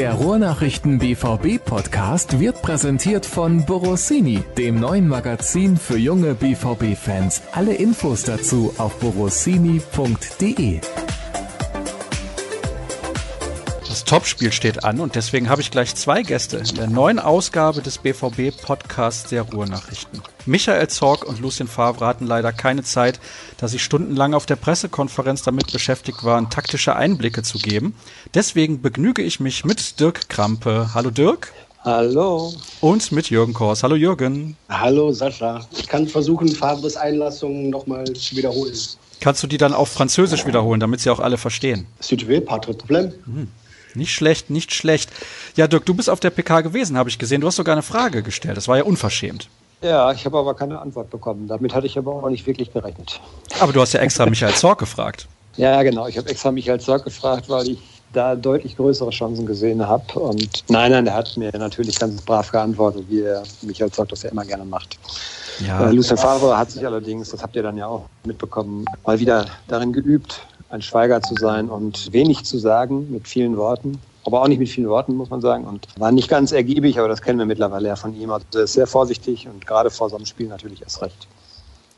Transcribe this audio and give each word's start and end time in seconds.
Der 0.00 0.14
Ruhrnachrichten 0.14 0.98
BVB 0.98 1.62
Podcast 1.62 2.40
wird 2.40 2.62
präsentiert 2.62 3.26
von 3.26 3.66
Borossini, 3.66 4.42
dem 4.56 4.80
neuen 4.80 5.06
Magazin 5.06 5.76
für 5.76 5.98
junge 5.98 6.32
BVB 6.32 6.96
Fans. 6.96 7.42
Alle 7.52 7.74
Infos 7.74 8.22
dazu 8.22 8.72
auf 8.78 8.98
borossini.de. 8.98 10.80
Topspiel 14.10 14.50
steht 14.50 14.82
an 14.82 14.98
und 14.98 15.14
deswegen 15.14 15.48
habe 15.48 15.60
ich 15.60 15.70
gleich 15.70 15.94
zwei 15.94 16.22
Gäste 16.22 16.56
in 16.56 16.74
der 16.74 16.88
neuen 16.88 17.20
Ausgabe 17.20 17.80
des 17.80 17.98
BVB 17.98 18.50
Podcasts 18.60 19.30
der 19.30 19.42
Ruhrnachrichten. 19.42 20.20
Michael 20.46 20.88
Zorg 20.88 21.24
und 21.24 21.38
Lucien 21.38 21.68
Favre 21.68 22.06
hatten 22.06 22.26
leider 22.26 22.52
keine 22.52 22.82
Zeit, 22.82 23.20
da 23.58 23.68
sie 23.68 23.78
stundenlang 23.78 24.34
auf 24.34 24.46
der 24.46 24.56
Pressekonferenz 24.56 25.44
damit 25.44 25.72
beschäftigt 25.72 26.24
waren, 26.24 26.50
taktische 26.50 26.96
Einblicke 26.96 27.44
zu 27.44 27.58
geben. 27.58 27.94
Deswegen 28.34 28.82
begnüge 28.82 29.22
ich 29.22 29.38
mich 29.38 29.64
mit 29.64 30.00
Dirk 30.00 30.28
Krampe. 30.28 30.90
Hallo 30.92 31.10
Dirk. 31.10 31.52
Hallo. 31.84 32.52
Und 32.80 33.12
mit 33.12 33.30
Jürgen 33.30 33.54
Kors. 33.54 33.84
Hallo 33.84 33.94
Jürgen. 33.94 34.56
Hallo 34.68 35.12
Sascha. 35.12 35.64
Ich 35.78 35.86
kann 35.86 36.08
versuchen, 36.08 36.48
Favres 36.48 36.96
Einlassung 36.96 37.70
nochmal 37.70 38.12
zu 38.14 38.34
wiederholen. 38.34 38.74
Kannst 39.20 39.44
du 39.44 39.46
die 39.46 39.56
dann 39.56 39.72
auf 39.72 39.88
Französisch 39.88 40.46
wiederholen, 40.46 40.80
damit 40.80 40.98
sie 40.98 41.10
auch 41.10 41.20
alle 41.20 41.38
verstehen? 41.38 41.86
Si 42.00 42.16
tu 42.16 42.26
veux, 42.26 42.40
pas 42.40 42.58
de 42.58 42.74
problème. 42.74 43.12
Nicht 43.94 44.14
schlecht, 44.14 44.50
nicht 44.50 44.72
schlecht. 44.72 45.10
Ja, 45.56 45.66
Dirk, 45.66 45.86
du 45.86 45.94
bist 45.94 46.10
auf 46.10 46.20
der 46.20 46.30
PK 46.30 46.60
gewesen, 46.60 46.96
habe 46.96 47.08
ich 47.08 47.18
gesehen. 47.18 47.40
Du 47.40 47.46
hast 47.46 47.56
sogar 47.56 47.74
eine 47.74 47.82
Frage 47.82 48.22
gestellt. 48.22 48.56
Das 48.56 48.68
war 48.68 48.76
ja 48.76 48.84
unverschämt. 48.84 49.48
Ja, 49.82 50.12
ich 50.12 50.24
habe 50.26 50.38
aber 50.38 50.54
keine 50.54 50.78
Antwort 50.78 51.10
bekommen. 51.10 51.48
Damit 51.48 51.74
hatte 51.74 51.86
ich 51.86 51.96
aber 51.96 52.12
auch 52.12 52.28
nicht 52.28 52.46
wirklich 52.46 52.72
gerechnet. 52.72 53.20
Aber 53.60 53.72
du 53.72 53.80
hast 53.80 53.92
ja 53.92 54.00
extra 54.00 54.26
Michael 54.26 54.54
Zorg 54.54 54.78
gefragt. 54.78 55.26
Ja, 55.56 55.82
genau. 55.82 56.06
Ich 56.06 56.18
habe 56.18 56.28
extra 56.28 56.52
Michael 56.52 56.80
Zorg 56.80 57.04
gefragt, 57.04 57.48
weil 57.48 57.70
ich 57.70 57.78
da 58.12 58.34
deutlich 58.34 58.76
größere 58.76 59.10
Chancen 59.10 59.46
gesehen 59.46 59.86
habe. 59.86 60.18
Und 60.18 60.64
nein, 60.68 60.90
nein, 60.90 61.04
der 61.04 61.14
hat 61.14 61.36
mir 61.36 61.50
natürlich 61.56 61.98
ganz 61.98 62.20
brav 62.22 62.50
geantwortet, 62.50 63.04
wie 63.08 63.22
er 63.22 63.42
Michael 63.62 63.90
Zorg 63.90 64.08
das 64.08 64.22
ja 64.22 64.30
immer 64.30 64.44
gerne 64.44 64.64
macht. 64.64 64.98
Ja. 65.66 65.88
Äh, 65.88 65.92
Lucien 65.92 66.16
Favre 66.16 66.56
hat 66.56 66.70
sich 66.70 66.84
allerdings, 66.84 67.30
das 67.30 67.42
habt 67.42 67.54
ihr 67.56 67.62
dann 67.62 67.76
ja 67.76 67.86
auch 67.86 68.06
mitbekommen, 68.24 68.84
mal 69.04 69.18
wieder 69.18 69.46
darin 69.68 69.92
geübt, 69.92 70.46
ein 70.70 70.82
Schweiger 70.82 71.20
zu 71.20 71.34
sein 71.34 71.68
und 71.68 72.12
wenig 72.12 72.44
zu 72.44 72.58
sagen 72.58 73.10
mit 73.10 73.28
vielen 73.28 73.56
Worten. 73.56 73.98
Aber 74.24 74.42
auch 74.42 74.48
nicht 74.48 74.58
mit 74.58 74.68
vielen 74.68 74.88
Worten, 74.88 75.16
muss 75.16 75.30
man 75.30 75.40
sagen. 75.40 75.64
Und 75.64 75.88
war 75.98 76.12
nicht 76.12 76.28
ganz 76.28 76.52
ergiebig, 76.52 76.98
aber 76.98 77.08
das 77.08 77.22
kennen 77.22 77.38
wir 77.38 77.46
mittlerweile 77.46 77.88
ja 77.88 77.96
von 77.96 78.14
ihm. 78.14 78.30
Also 78.30 78.46
er 78.54 78.62
ist 78.64 78.74
sehr 78.74 78.86
vorsichtig 78.86 79.48
und 79.48 79.66
gerade 79.66 79.90
vor 79.90 80.10
so 80.10 80.16
einem 80.16 80.26
Spiel 80.26 80.48
natürlich 80.48 80.82
erst 80.82 81.02
recht. 81.02 81.26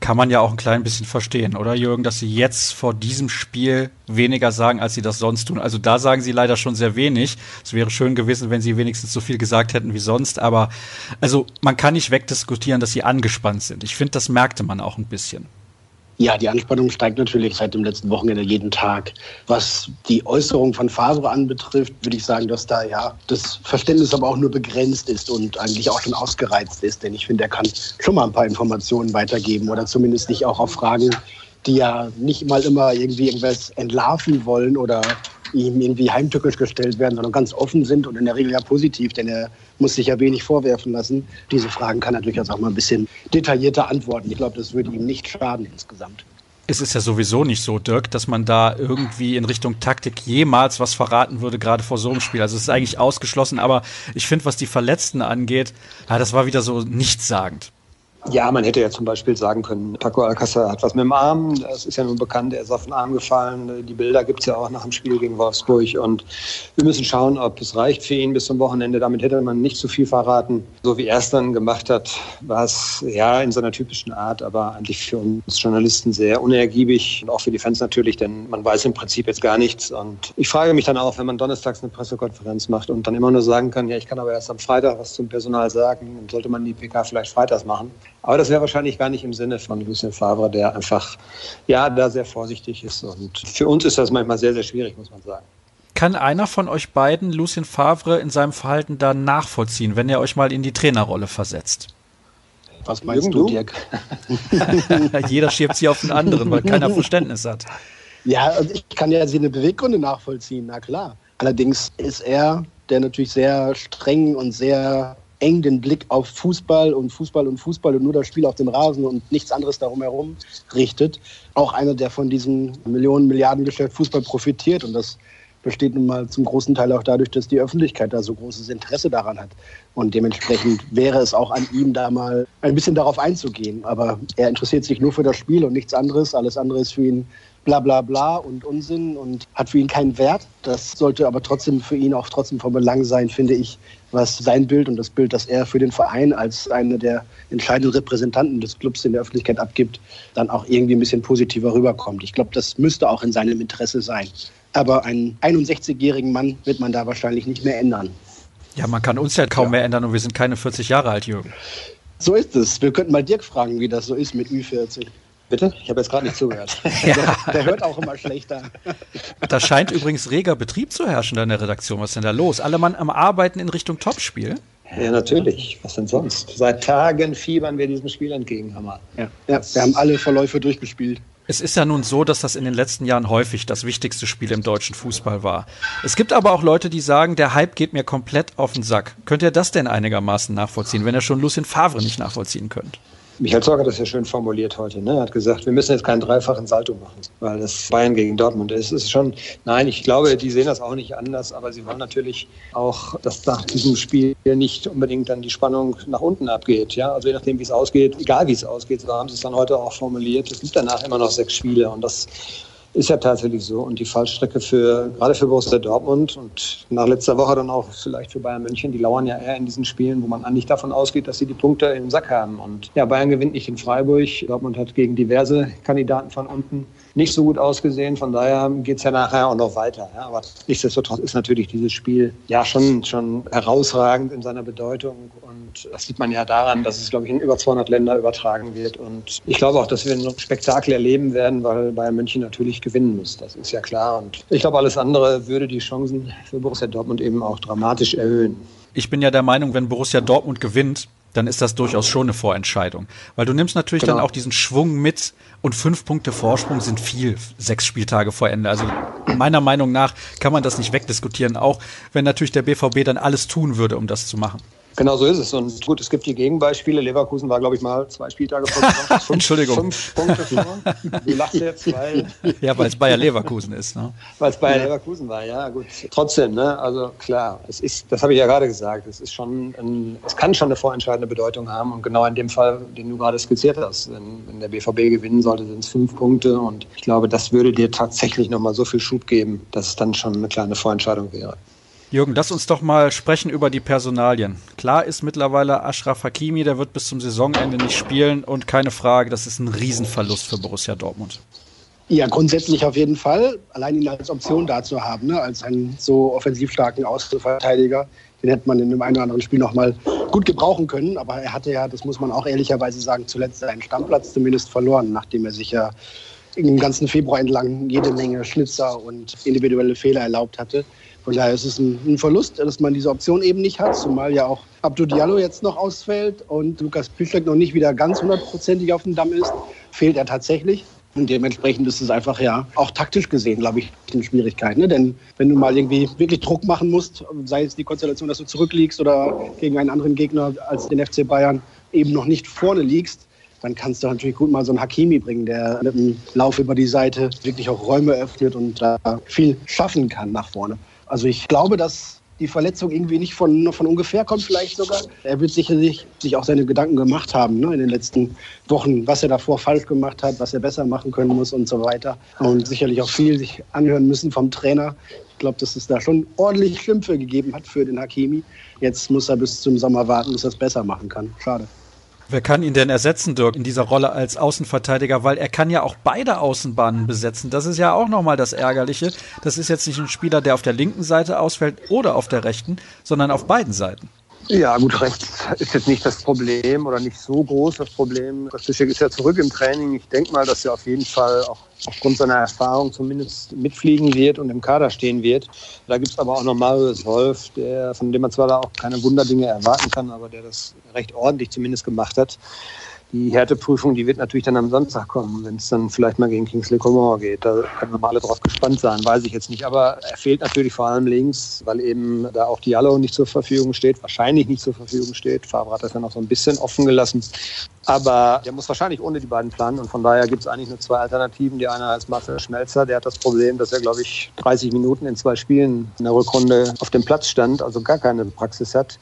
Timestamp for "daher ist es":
321.35-321.79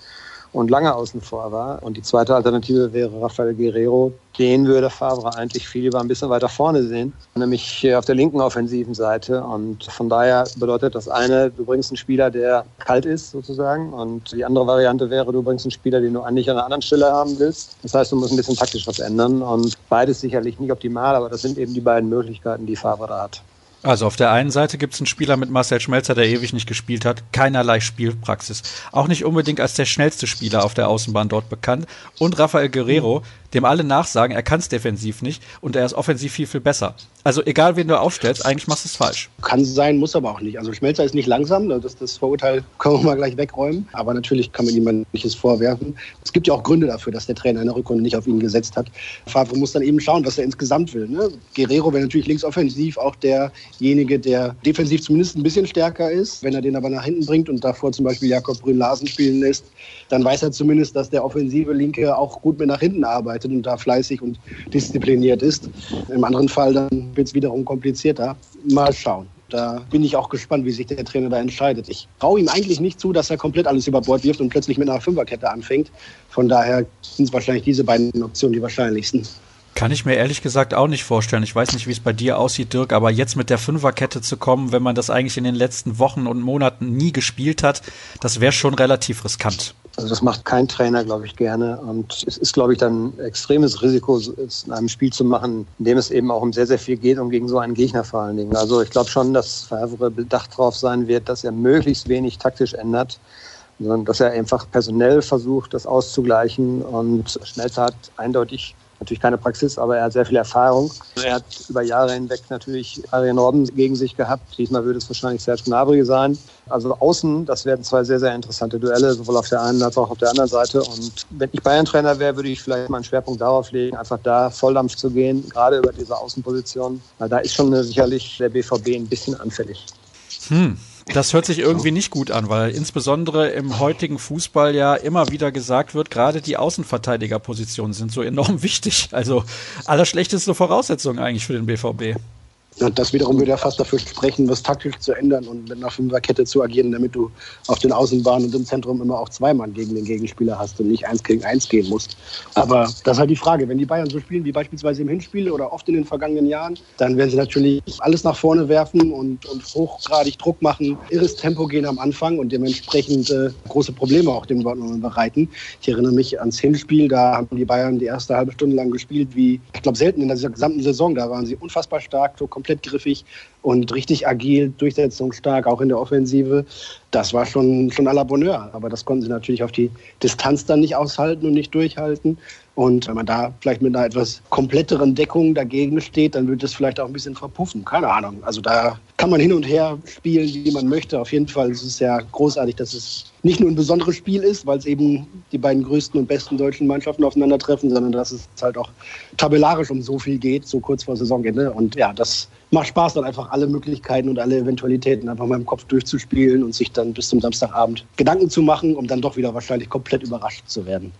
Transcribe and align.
und 0.52 0.71
lange 0.71 0.95
außen 0.95 1.21
vor 1.21 1.52
war. 1.52 1.83
Und 1.83 1.97
die 1.97 2.02
zweite 2.02 2.35
Alternative 2.35 2.92
wäre 2.92 3.21
Rafael 3.21 3.54
Guerrero. 3.54 4.12
Den 4.38 4.66
würde 4.66 4.90
Favre 4.90 5.37
eigentlich 5.37 5.69
viel 5.69 5.83
lieber 5.83 6.00
ein 6.00 6.09
bisschen 6.09 6.30
weiter 6.30 6.49
vorne 6.49 6.83
sehen, 6.83 7.12
nämlich 7.35 7.87
auf 7.95 8.04
der 8.04 8.14
linken 8.14 8.40
offensiven 8.40 8.95
Seite. 8.95 9.42
Und 9.42 9.85
von 9.85 10.09
daher 10.09 10.45
bedeutet 10.57 10.95
das 10.95 11.09
eine, 11.09 11.50
du 11.50 11.64
bringst 11.64 11.90
einen 11.90 11.97
Spieler, 11.97 12.30
der 12.30 12.64
kalt 12.78 13.04
ist 13.04 13.30
sozusagen. 13.30 13.92
Und 13.92 14.33
die 14.33 14.45
andere 14.45 14.66
Variante 14.66 15.11
wäre, 15.11 15.33
du 15.33 15.42
bringst 15.42 15.66
einen 15.66 15.73
Spieler, 15.73 16.00
den 16.00 16.14
du 16.14 16.23
eigentlich 16.23 16.49
an 16.50 16.57
einer 16.57 16.64
anderen 16.64 16.83
Stelle 16.83 17.12
haben 17.12 17.38
willst. 17.38 17.76
Das 17.83 17.95
heißt, 17.95 18.12
du 18.12 18.16
musst 18.16 18.33
ein 18.33 18.37
bisschen 18.37 18.57
taktisch 18.57 18.87
was 18.87 18.99
ändern. 18.99 19.42
Und 19.42 19.76
beides 19.88 20.21
sicherlich 20.21 20.59
nicht 20.59 20.73
optimal, 20.73 21.14
aber 21.14 21.28
das 21.28 21.42
sind 21.42 21.59
eben 21.59 21.75
die 21.75 21.80
beiden 21.80 22.09
Möglichkeiten, 22.09 22.66
die 22.66 22.76
Favre 22.76 23.07
da 23.07 23.23
hat. 23.23 23.42
Also 23.83 24.07
auf 24.07 24.17
der 24.17 24.31
einen 24.31 24.51
Seite 24.51 24.77
gibt 24.77 24.93
es 24.93 25.01
einen 25.01 25.07
Spieler 25.07 25.39
mit 25.39 25.49
Marcel 25.49 25.81
Schmelzer, 25.81 26.15
der 26.15 26.27
ewig 26.27 26.53
nicht 26.53 26.69
gespielt 26.69 27.07
hat, 27.07 27.23
keinerlei 27.33 27.81
Spielpraxis. 27.81 28.63
Auch 28.93 29.09
nicht 29.09 29.25
unbedingt 29.25 29.59
als 29.59 29.73
der 29.73 29.87
schnellste 29.87 30.27
Spieler 30.27 30.65
auf 30.65 30.75
der 30.75 30.89
Außenbahn 30.89 31.31
dort 31.31 31.49
bekannt. 31.49 31.87
Und 32.19 32.39
Rafael 32.39 32.69
Guerrero, 32.69 33.23
dem 33.54 33.64
alle 33.64 33.85
nachsagen, 33.85 34.35
er 34.35 34.42
kann 34.42 34.61
es 34.61 34.69
defensiv 34.69 35.23
nicht 35.23 35.42
und 35.61 35.76
er 35.76 35.85
ist 35.85 35.95
offensiv 35.95 36.33
viel, 36.33 36.47
viel 36.47 36.61
besser. 36.61 36.95
Also 37.23 37.45
egal, 37.45 37.76
wen 37.76 37.87
du 37.87 38.00
aufstellst, 38.00 38.47
eigentlich 38.47 38.66
machst 38.66 38.85
du 38.85 38.88
es 38.88 38.97
falsch. 38.97 39.28
Kann 39.42 39.62
sein, 39.62 39.99
muss 39.99 40.16
aber 40.16 40.30
auch 40.30 40.40
nicht. 40.40 40.59
Also 40.59 40.73
Schmelzer 40.73 41.04
ist 41.04 41.14
nicht 41.14 41.26
langsam, 41.26 41.69
das, 41.69 41.95
das 41.97 42.16
Vorurteil 42.16 42.64
können 42.78 42.97
wir 42.97 43.02
mal 43.02 43.16
gleich 43.16 43.37
wegräumen. 43.37 43.87
Aber 43.92 44.14
natürlich 44.14 44.50
kann 44.52 44.64
man 44.64 44.75
ihm 44.75 45.04
nichts 45.12 45.35
vorwerfen. 45.35 45.95
Es 46.25 46.33
gibt 46.33 46.47
ja 46.47 46.54
auch 46.54 46.62
Gründe 46.62 46.87
dafür, 46.87 47.12
dass 47.12 47.26
der 47.26 47.35
Trainer 47.35 47.61
in 47.61 47.66
der 47.66 47.76
Rückrunde 47.76 48.02
nicht 48.02 48.16
auf 48.16 48.26
ihn 48.26 48.40
gesetzt 48.40 48.75
hat. 48.76 48.87
Favre 49.26 49.54
muss 49.59 49.73
dann 49.73 49.83
eben 49.83 50.00
schauen, 50.00 50.25
was 50.25 50.38
er 50.38 50.45
insgesamt 50.45 50.95
will. 50.95 51.09
Ne? 51.09 51.30
Guerrero 51.54 51.92
wäre 51.92 52.04
natürlich 52.04 52.26
linksoffensiv 52.26 52.97
auch 52.97 53.14
derjenige, 53.16 54.19
der 54.19 54.57
defensiv 54.64 55.02
zumindest 55.02 55.37
ein 55.37 55.42
bisschen 55.42 55.66
stärker 55.66 56.11
ist. 56.11 56.42
Wenn 56.42 56.54
er 56.54 56.62
den 56.62 56.75
aber 56.75 56.88
nach 56.88 57.04
hinten 57.04 57.26
bringt 57.26 57.50
und 57.50 57.62
davor 57.62 57.92
zum 57.92 58.07
Beispiel 58.07 58.30
Jakob 58.30 58.59
Brünn-Larsen 58.62 59.07
spielen 59.07 59.40
lässt, 59.40 59.66
dann 60.09 60.25
weiß 60.25 60.42
er 60.42 60.52
zumindest, 60.52 60.97
dass 60.97 61.11
der 61.11 61.23
offensive 61.23 61.75
Linke 61.75 62.16
auch 62.16 62.40
gut 62.40 62.59
mit 62.59 62.69
nach 62.69 62.80
hinten 62.80 63.04
arbeitet 63.04 63.40
und 63.45 63.63
da 63.63 63.77
fleißig 63.77 64.23
und 64.23 64.39
diszipliniert 64.73 65.43
ist. 65.43 65.71
Im 66.09 66.25
anderen 66.25 66.49
Fall 66.49 66.75
dann 66.75 67.11
wird 67.15 67.29
es 67.29 67.35
wiederum 67.35 67.65
komplizierter. 67.65 68.37
Mal 68.71 68.93
schauen. 68.93 69.27
Da 69.51 69.83
bin 69.91 70.05
ich 70.05 70.15
auch 70.15 70.29
gespannt, 70.29 70.65
wie 70.65 70.71
sich 70.71 70.87
der 70.87 71.05
Trainer 71.05 71.29
da 71.29 71.41
entscheidet. 71.41 71.89
Ich 71.89 72.09
traue 72.21 72.41
ihm 72.41 72.49
eigentlich 72.49 72.81
nicht 72.81 73.01
zu, 73.01 73.13
dass 73.13 73.31
er 73.31 73.37
komplett 73.37 73.67
alles 73.67 73.87
über 73.87 74.01
Bord 74.01 74.23
wirft 74.23 74.41
und 74.41 74.49
plötzlich 74.49 74.79
mit 74.79 74.89
einer 74.89 75.01
Fünferkette 75.01 75.51
anfängt. 75.51 75.91
Von 76.29 76.49
daher 76.49 76.87
sind 77.03 77.27
es 77.27 77.33
wahrscheinlich 77.33 77.65
diese 77.65 77.83
beiden 77.83 78.23
Optionen 78.23 78.53
die 78.55 78.63
wahrscheinlichsten. 78.63 79.27
Kann 79.75 79.93
ich 79.93 80.05
mir 80.05 80.15
ehrlich 80.15 80.43
gesagt 80.43 80.75
auch 80.75 80.89
nicht 80.89 81.05
vorstellen. 81.05 81.43
Ich 81.43 81.55
weiß 81.55 81.73
nicht, 81.73 81.87
wie 81.87 81.93
es 81.93 82.01
bei 82.01 82.13
dir 82.13 82.39
aussieht, 82.39 82.73
Dirk, 82.73 82.93
aber 82.93 83.11
jetzt 83.11 83.37
mit 83.37 83.51
der 83.51 83.59
Fünferkette 83.59 84.21
zu 84.21 84.37
kommen, 84.37 84.73
wenn 84.73 84.83
man 84.83 84.95
das 84.95 85.11
eigentlich 85.11 85.39
in 85.39 85.45
den 85.45 85.55
letzten 85.55 85.99
Wochen 85.99 86.27
und 86.27 86.41
Monaten 86.41 86.97
nie 86.97 87.13
gespielt 87.13 87.63
hat, 87.63 87.83
das 88.21 88.41
wäre 88.41 88.53
schon 88.53 88.75
relativ 88.75 89.25
riskant. 89.25 89.75
Also 89.97 90.09
das 90.09 90.23
macht 90.23 90.45
kein 90.45 90.69
Trainer, 90.69 91.05
glaube 91.05 91.27
ich, 91.27 91.37
gerne. 91.37 91.79
Und 91.81 92.25
es 92.27 92.37
ist, 92.37 92.55
glaube 92.55 92.73
ich, 92.73 92.79
dann 92.79 93.07
ein 93.07 93.19
extremes 93.21 93.83
Risiko, 93.83 94.17
es 94.17 94.65
in 94.65 94.73
einem 94.73 94.89
Spiel 94.89 95.13
zu 95.13 95.25
machen, 95.25 95.67
in 95.79 95.85
dem 95.85 95.99
es 95.99 96.11
eben 96.11 96.31
auch 96.31 96.43
um 96.43 96.53
sehr, 96.53 96.67
sehr 96.67 96.79
viel 96.79 96.97
geht 96.97 97.19
und 97.19 97.31
gegen 97.31 97.49
so 97.49 97.59
einen 97.59 97.75
Gegner 97.75 98.05
vor 98.05 98.21
allen 98.23 98.37
Dingen. 98.37 98.55
Also 98.57 98.81
ich 98.81 98.91
glaube 98.91 99.11
schon, 99.11 99.35
dass 99.35 99.63
Favre 99.63 100.11
bedacht 100.11 100.53
darauf 100.53 100.77
sein 100.77 101.07
wird, 101.07 101.29
dass 101.29 101.45
er 101.45 101.53
möglichst 101.53 102.09
wenig 102.09 102.39
taktisch 102.39 102.75
ändert 102.75 103.19
sondern 103.81 104.05
dass 104.05 104.21
er 104.21 104.33
einfach 104.33 104.71
personell 104.71 105.23
versucht, 105.23 105.75
das 105.75 105.87
auszugleichen. 105.87 106.83
Und 106.83 107.39
Schmelzer 107.43 107.85
hat 107.85 107.95
eindeutig 108.17 108.75
natürlich 109.00 109.21
keine 109.21 109.38
Praxis, 109.38 109.78
aber 109.78 109.97
er 109.97 110.04
hat 110.04 110.12
sehr 110.12 110.26
viel 110.26 110.37
Erfahrung. 110.37 110.90
Er 111.25 111.35
hat 111.35 111.45
über 111.69 111.83
Jahre 111.83 112.12
hinweg 112.12 112.40
natürlich 112.50 113.02
Arjen 113.11 113.38
Robben 113.38 113.64
gegen 113.75 113.97
sich 113.97 114.16
gehabt. 114.16 114.42
Diesmal 114.59 114.85
würde 114.85 114.99
es 114.99 115.09
wahrscheinlich 115.09 115.42
Serge 115.42 115.62
Gnabry 115.64 116.04
sein. 116.04 116.38
Also 116.69 116.95
außen, 116.95 117.47
das 117.47 117.64
werden 117.64 117.83
zwei 117.83 118.04
sehr, 118.04 118.21
sehr 118.21 118.35
interessante 118.35 118.78
Duelle, 118.78 119.14
sowohl 119.14 119.38
auf 119.38 119.49
der 119.49 119.62
einen 119.62 119.83
als 119.83 119.97
auch 119.97 120.11
auf 120.11 120.19
der 120.19 120.30
anderen 120.30 120.50
Seite. 120.50 120.83
Und 120.83 121.26
wenn 121.30 121.49
ich 121.52 121.62
Bayern-Trainer 121.62 122.19
wäre, 122.19 122.37
würde 122.37 122.50
ich 122.50 122.62
vielleicht 122.62 122.90
meinen 122.90 123.04
Schwerpunkt 123.04 123.40
darauf 123.40 123.73
legen, 123.73 123.97
einfach 123.97 124.19
da 124.23 124.50
Volldampf 124.50 124.95
zu 124.95 125.11
gehen, 125.11 125.49
gerade 125.49 125.78
über 125.78 125.92
diese 125.92 126.16
Außenposition. 126.16 127.00
Weil 127.19 127.28
da 127.28 127.38
ist 127.38 127.54
schon 127.54 127.75
sicherlich 127.83 128.37
der 128.38 128.50
BVB 128.50 128.88
ein 128.97 129.07
bisschen 129.07 129.38
anfällig. 129.40 129.87
Hm, 130.49 130.76
das 131.12 131.33
hört 131.33 131.47
sich 131.47 131.59
irgendwie 131.59 131.90
nicht 131.90 132.11
gut 132.11 132.31
an, 132.31 132.49
weil 132.49 132.71
insbesondere 132.71 133.49
im 133.49 133.79
heutigen 133.79 134.19
Fußball 134.19 134.75
ja 134.75 134.95
immer 134.95 135.31
wieder 135.31 135.52
gesagt 135.52 135.95
wird, 135.95 136.11
gerade 136.11 136.40
die 136.40 136.57
Außenverteidigerpositionen 136.57 137.93
sind 137.93 138.12
so 138.12 138.23
enorm 138.23 138.62
wichtig. 138.62 139.09
Also 139.12 139.45
allerschlechteste 139.85 140.55
Voraussetzung 140.55 141.19
eigentlich 141.19 141.47
für 141.47 141.55
den 141.55 141.67
BVB. 141.67 142.19
Das 142.79 143.12
wiederum 143.12 143.39
würde 143.39 143.50
ja 143.50 143.57
fast 143.57 143.79
dafür 143.79 143.99
sprechen, 143.99 144.49
was 144.49 144.62
taktisch 144.62 144.99
zu 145.00 145.12
ändern 145.12 145.45
und 145.47 145.69
mit 145.69 145.77
einer 145.77 145.91
Fünferkette 145.91 146.45
zu 146.45 146.62
agieren, 146.62 146.93
damit 146.93 147.15
du 147.15 147.31
auf 147.67 147.79
den 147.79 147.93
Außenbahnen 147.93 148.47
und 148.47 148.55
im 148.55 148.65
Zentrum 148.65 149.03
immer 149.03 149.19
auch 149.19 149.29
zwei 149.29 149.53
Mann 149.53 149.75
gegen 149.75 149.95
den 149.95 150.05
Gegenspieler 150.05 150.59
hast 150.59 150.81
und 150.81 150.89
nicht 150.89 151.07
eins 151.07 151.23
gegen 151.23 151.45
eins 151.45 151.69
gehen 151.69 151.89
musst. 151.89 152.17
Aber 152.55 152.85
das 153.05 153.17
ist 153.17 153.19
halt 153.19 153.31
die 153.31 153.37
Frage. 153.37 153.69
Wenn 153.69 153.77
die 153.77 153.85
Bayern 153.85 154.09
so 154.09 154.19
spielen 154.19 154.45
wie 154.45 154.53
beispielsweise 154.53 155.03
im 155.03 155.09
Hinspiel 155.09 155.50
oder 155.50 155.73
oft 155.73 155.89
in 155.89 155.95
den 155.95 156.05
vergangenen 156.05 156.47
Jahren, 156.47 156.79
dann 156.97 157.17
werden 157.17 157.31
sie 157.31 157.37
natürlich 157.37 157.83
alles 157.99 158.25
nach 158.25 158.37
vorne 158.37 158.69
werfen 158.69 159.12
und, 159.12 159.45
und 159.47 159.62
hochgradig 159.75 160.39
Druck 160.39 160.62
machen, 160.62 160.97
irres 161.11 161.37
Tempo 161.37 161.67
gehen 161.67 161.85
am 161.85 161.99
Anfang 161.99 162.39
und 162.39 162.50
dementsprechend 162.50 163.31
äh, 163.31 163.50
große 163.69 163.93
Probleme 163.93 164.31
auch 164.31 164.47
dem 164.47 164.62
Dortmund 164.62 165.03
bereiten. 165.03 165.49
Ich 165.83 165.89
erinnere 165.89 166.12
mich 166.12 166.39
ans 166.39 166.59
Hinspiel, 166.59 167.09
da 167.09 167.37
haben 167.37 167.49
die 167.55 167.65
Bayern 167.65 167.99
die 167.99 168.07
erste 168.07 168.37
halbe 168.37 168.53
Stunde 168.53 168.77
lang 168.77 168.91
gespielt 168.91 169.35
wie, 169.35 169.61
ich 169.75 169.83
glaube, 169.83 169.99
selten 169.99 170.23
in 170.23 170.29
der 170.29 170.37
gesamten 170.37 170.83
Saison. 170.83 171.15
Da 171.15 171.29
waren 171.29 171.45
sie 171.45 171.57
unfassbar 171.57 172.00
stark, 172.00 172.39
so 172.39 172.47
komplett 172.47 172.70
komplett 172.71 172.83
griffig 172.83 173.25
und 173.62 173.93
richtig 173.93 174.27
agil, 174.27 174.73
durchsetzungsstark, 174.79 175.67
auch 175.67 175.81
in 175.81 175.89
der 175.89 175.99
Offensive. 175.99 176.65
Das 177.11 177.35
war 177.35 177.45
schon, 177.45 177.91
schon 177.91 178.09
à 178.09 178.12
la 178.12 178.25
Bonheur. 178.25 178.71
Aber 178.73 178.89
das 178.89 179.05
konnten 179.05 179.23
sie 179.23 179.29
natürlich 179.29 179.62
auf 179.62 179.73
die 179.73 179.91
Distanz 180.23 180.65
dann 180.65 180.81
nicht 180.81 180.97
aushalten 180.97 181.47
und 181.47 181.53
nicht 181.53 181.75
durchhalten. 181.75 182.39
Und 182.75 183.09
wenn 183.09 183.15
man 183.15 183.27
da 183.27 183.53
vielleicht 183.61 183.83
mit 183.83 183.95
einer 183.95 184.07
etwas 184.07 184.41
kompletteren 184.50 185.15
Deckung 185.15 185.55
dagegen 185.55 186.00
steht, 186.00 186.35
dann 186.35 186.49
wird 186.49 186.62
es 186.62 186.73
vielleicht 186.73 187.00
auch 187.00 187.07
ein 187.07 187.12
bisschen 187.12 187.35
verpuffen. 187.35 187.85
Keine 187.85 188.09
Ahnung. 188.09 188.39
Also 188.43 188.61
da 188.61 188.99
kann 189.17 189.29
man 189.29 189.41
hin 189.41 189.53
und 189.53 189.65
her 189.65 189.99
spielen, 190.07 190.49
wie 190.49 190.71
man 190.71 190.87
möchte. 190.87 191.21
Auf 191.21 191.33
jeden 191.33 191.49
Fall 191.49 191.71
ist 191.71 191.83
es 191.83 191.99
ja 191.99 192.21
großartig, 192.33 192.77
dass 192.77 192.95
es 192.95 193.33
nicht 193.43 193.61
nur 193.61 193.71
ein 193.71 193.75
besonderes 193.75 194.17
Spiel 194.17 194.43
ist, 194.43 194.67
weil 194.67 194.79
es 194.79 194.87
eben 194.87 195.27
die 195.53 195.59
beiden 195.59 195.83
größten 195.83 196.21
und 196.21 196.27
besten 196.27 196.57
deutschen 196.57 196.87
Mannschaften 196.87 197.25
aufeinandertreffen, 197.25 197.91
sondern 197.91 198.12
dass 198.12 198.33
es 198.33 198.49
halt 198.62 198.79
auch 198.79 198.91
tabellarisch 199.37 199.91
um 199.91 200.00
so 200.00 200.19
viel 200.19 200.39
geht, 200.39 200.67
so 200.67 200.81
kurz 200.81 201.05
vor 201.05 201.17
Saisonende. 201.17 201.73
Und 201.73 201.97
ja, 201.97 202.12
das 202.12 202.49
macht 202.71 202.89
Spaß, 202.89 203.15
dann 203.15 203.25
einfach 203.25 203.50
alle 203.50 203.67
Möglichkeiten 203.67 204.29
und 204.29 204.39
alle 204.39 204.59
Eventualitäten 204.59 205.29
einfach 205.29 205.47
mal 205.47 205.59
im 205.59 205.67
Kopf 205.67 205.85
durchzuspielen 205.85 206.62
und 206.62 206.75
sich 206.75 206.93
dann 206.93 207.12
bis 207.12 207.29
zum 207.29 207.41
Samstagabend 207.41 208.07
Gedanken 208.17 208.49
zu 208.49 208.62
machen, 208.62 208.95
um 208.95 209.07
dann 209.07 209.21
doch 209.21 209.37
wieder 209.37 209.53
wahrscheinlich 209.53 209.89
komplett 209.89 210.23
überrascht 210.23 210.62
zu 210.67 210.87
werden. 210.87 211.12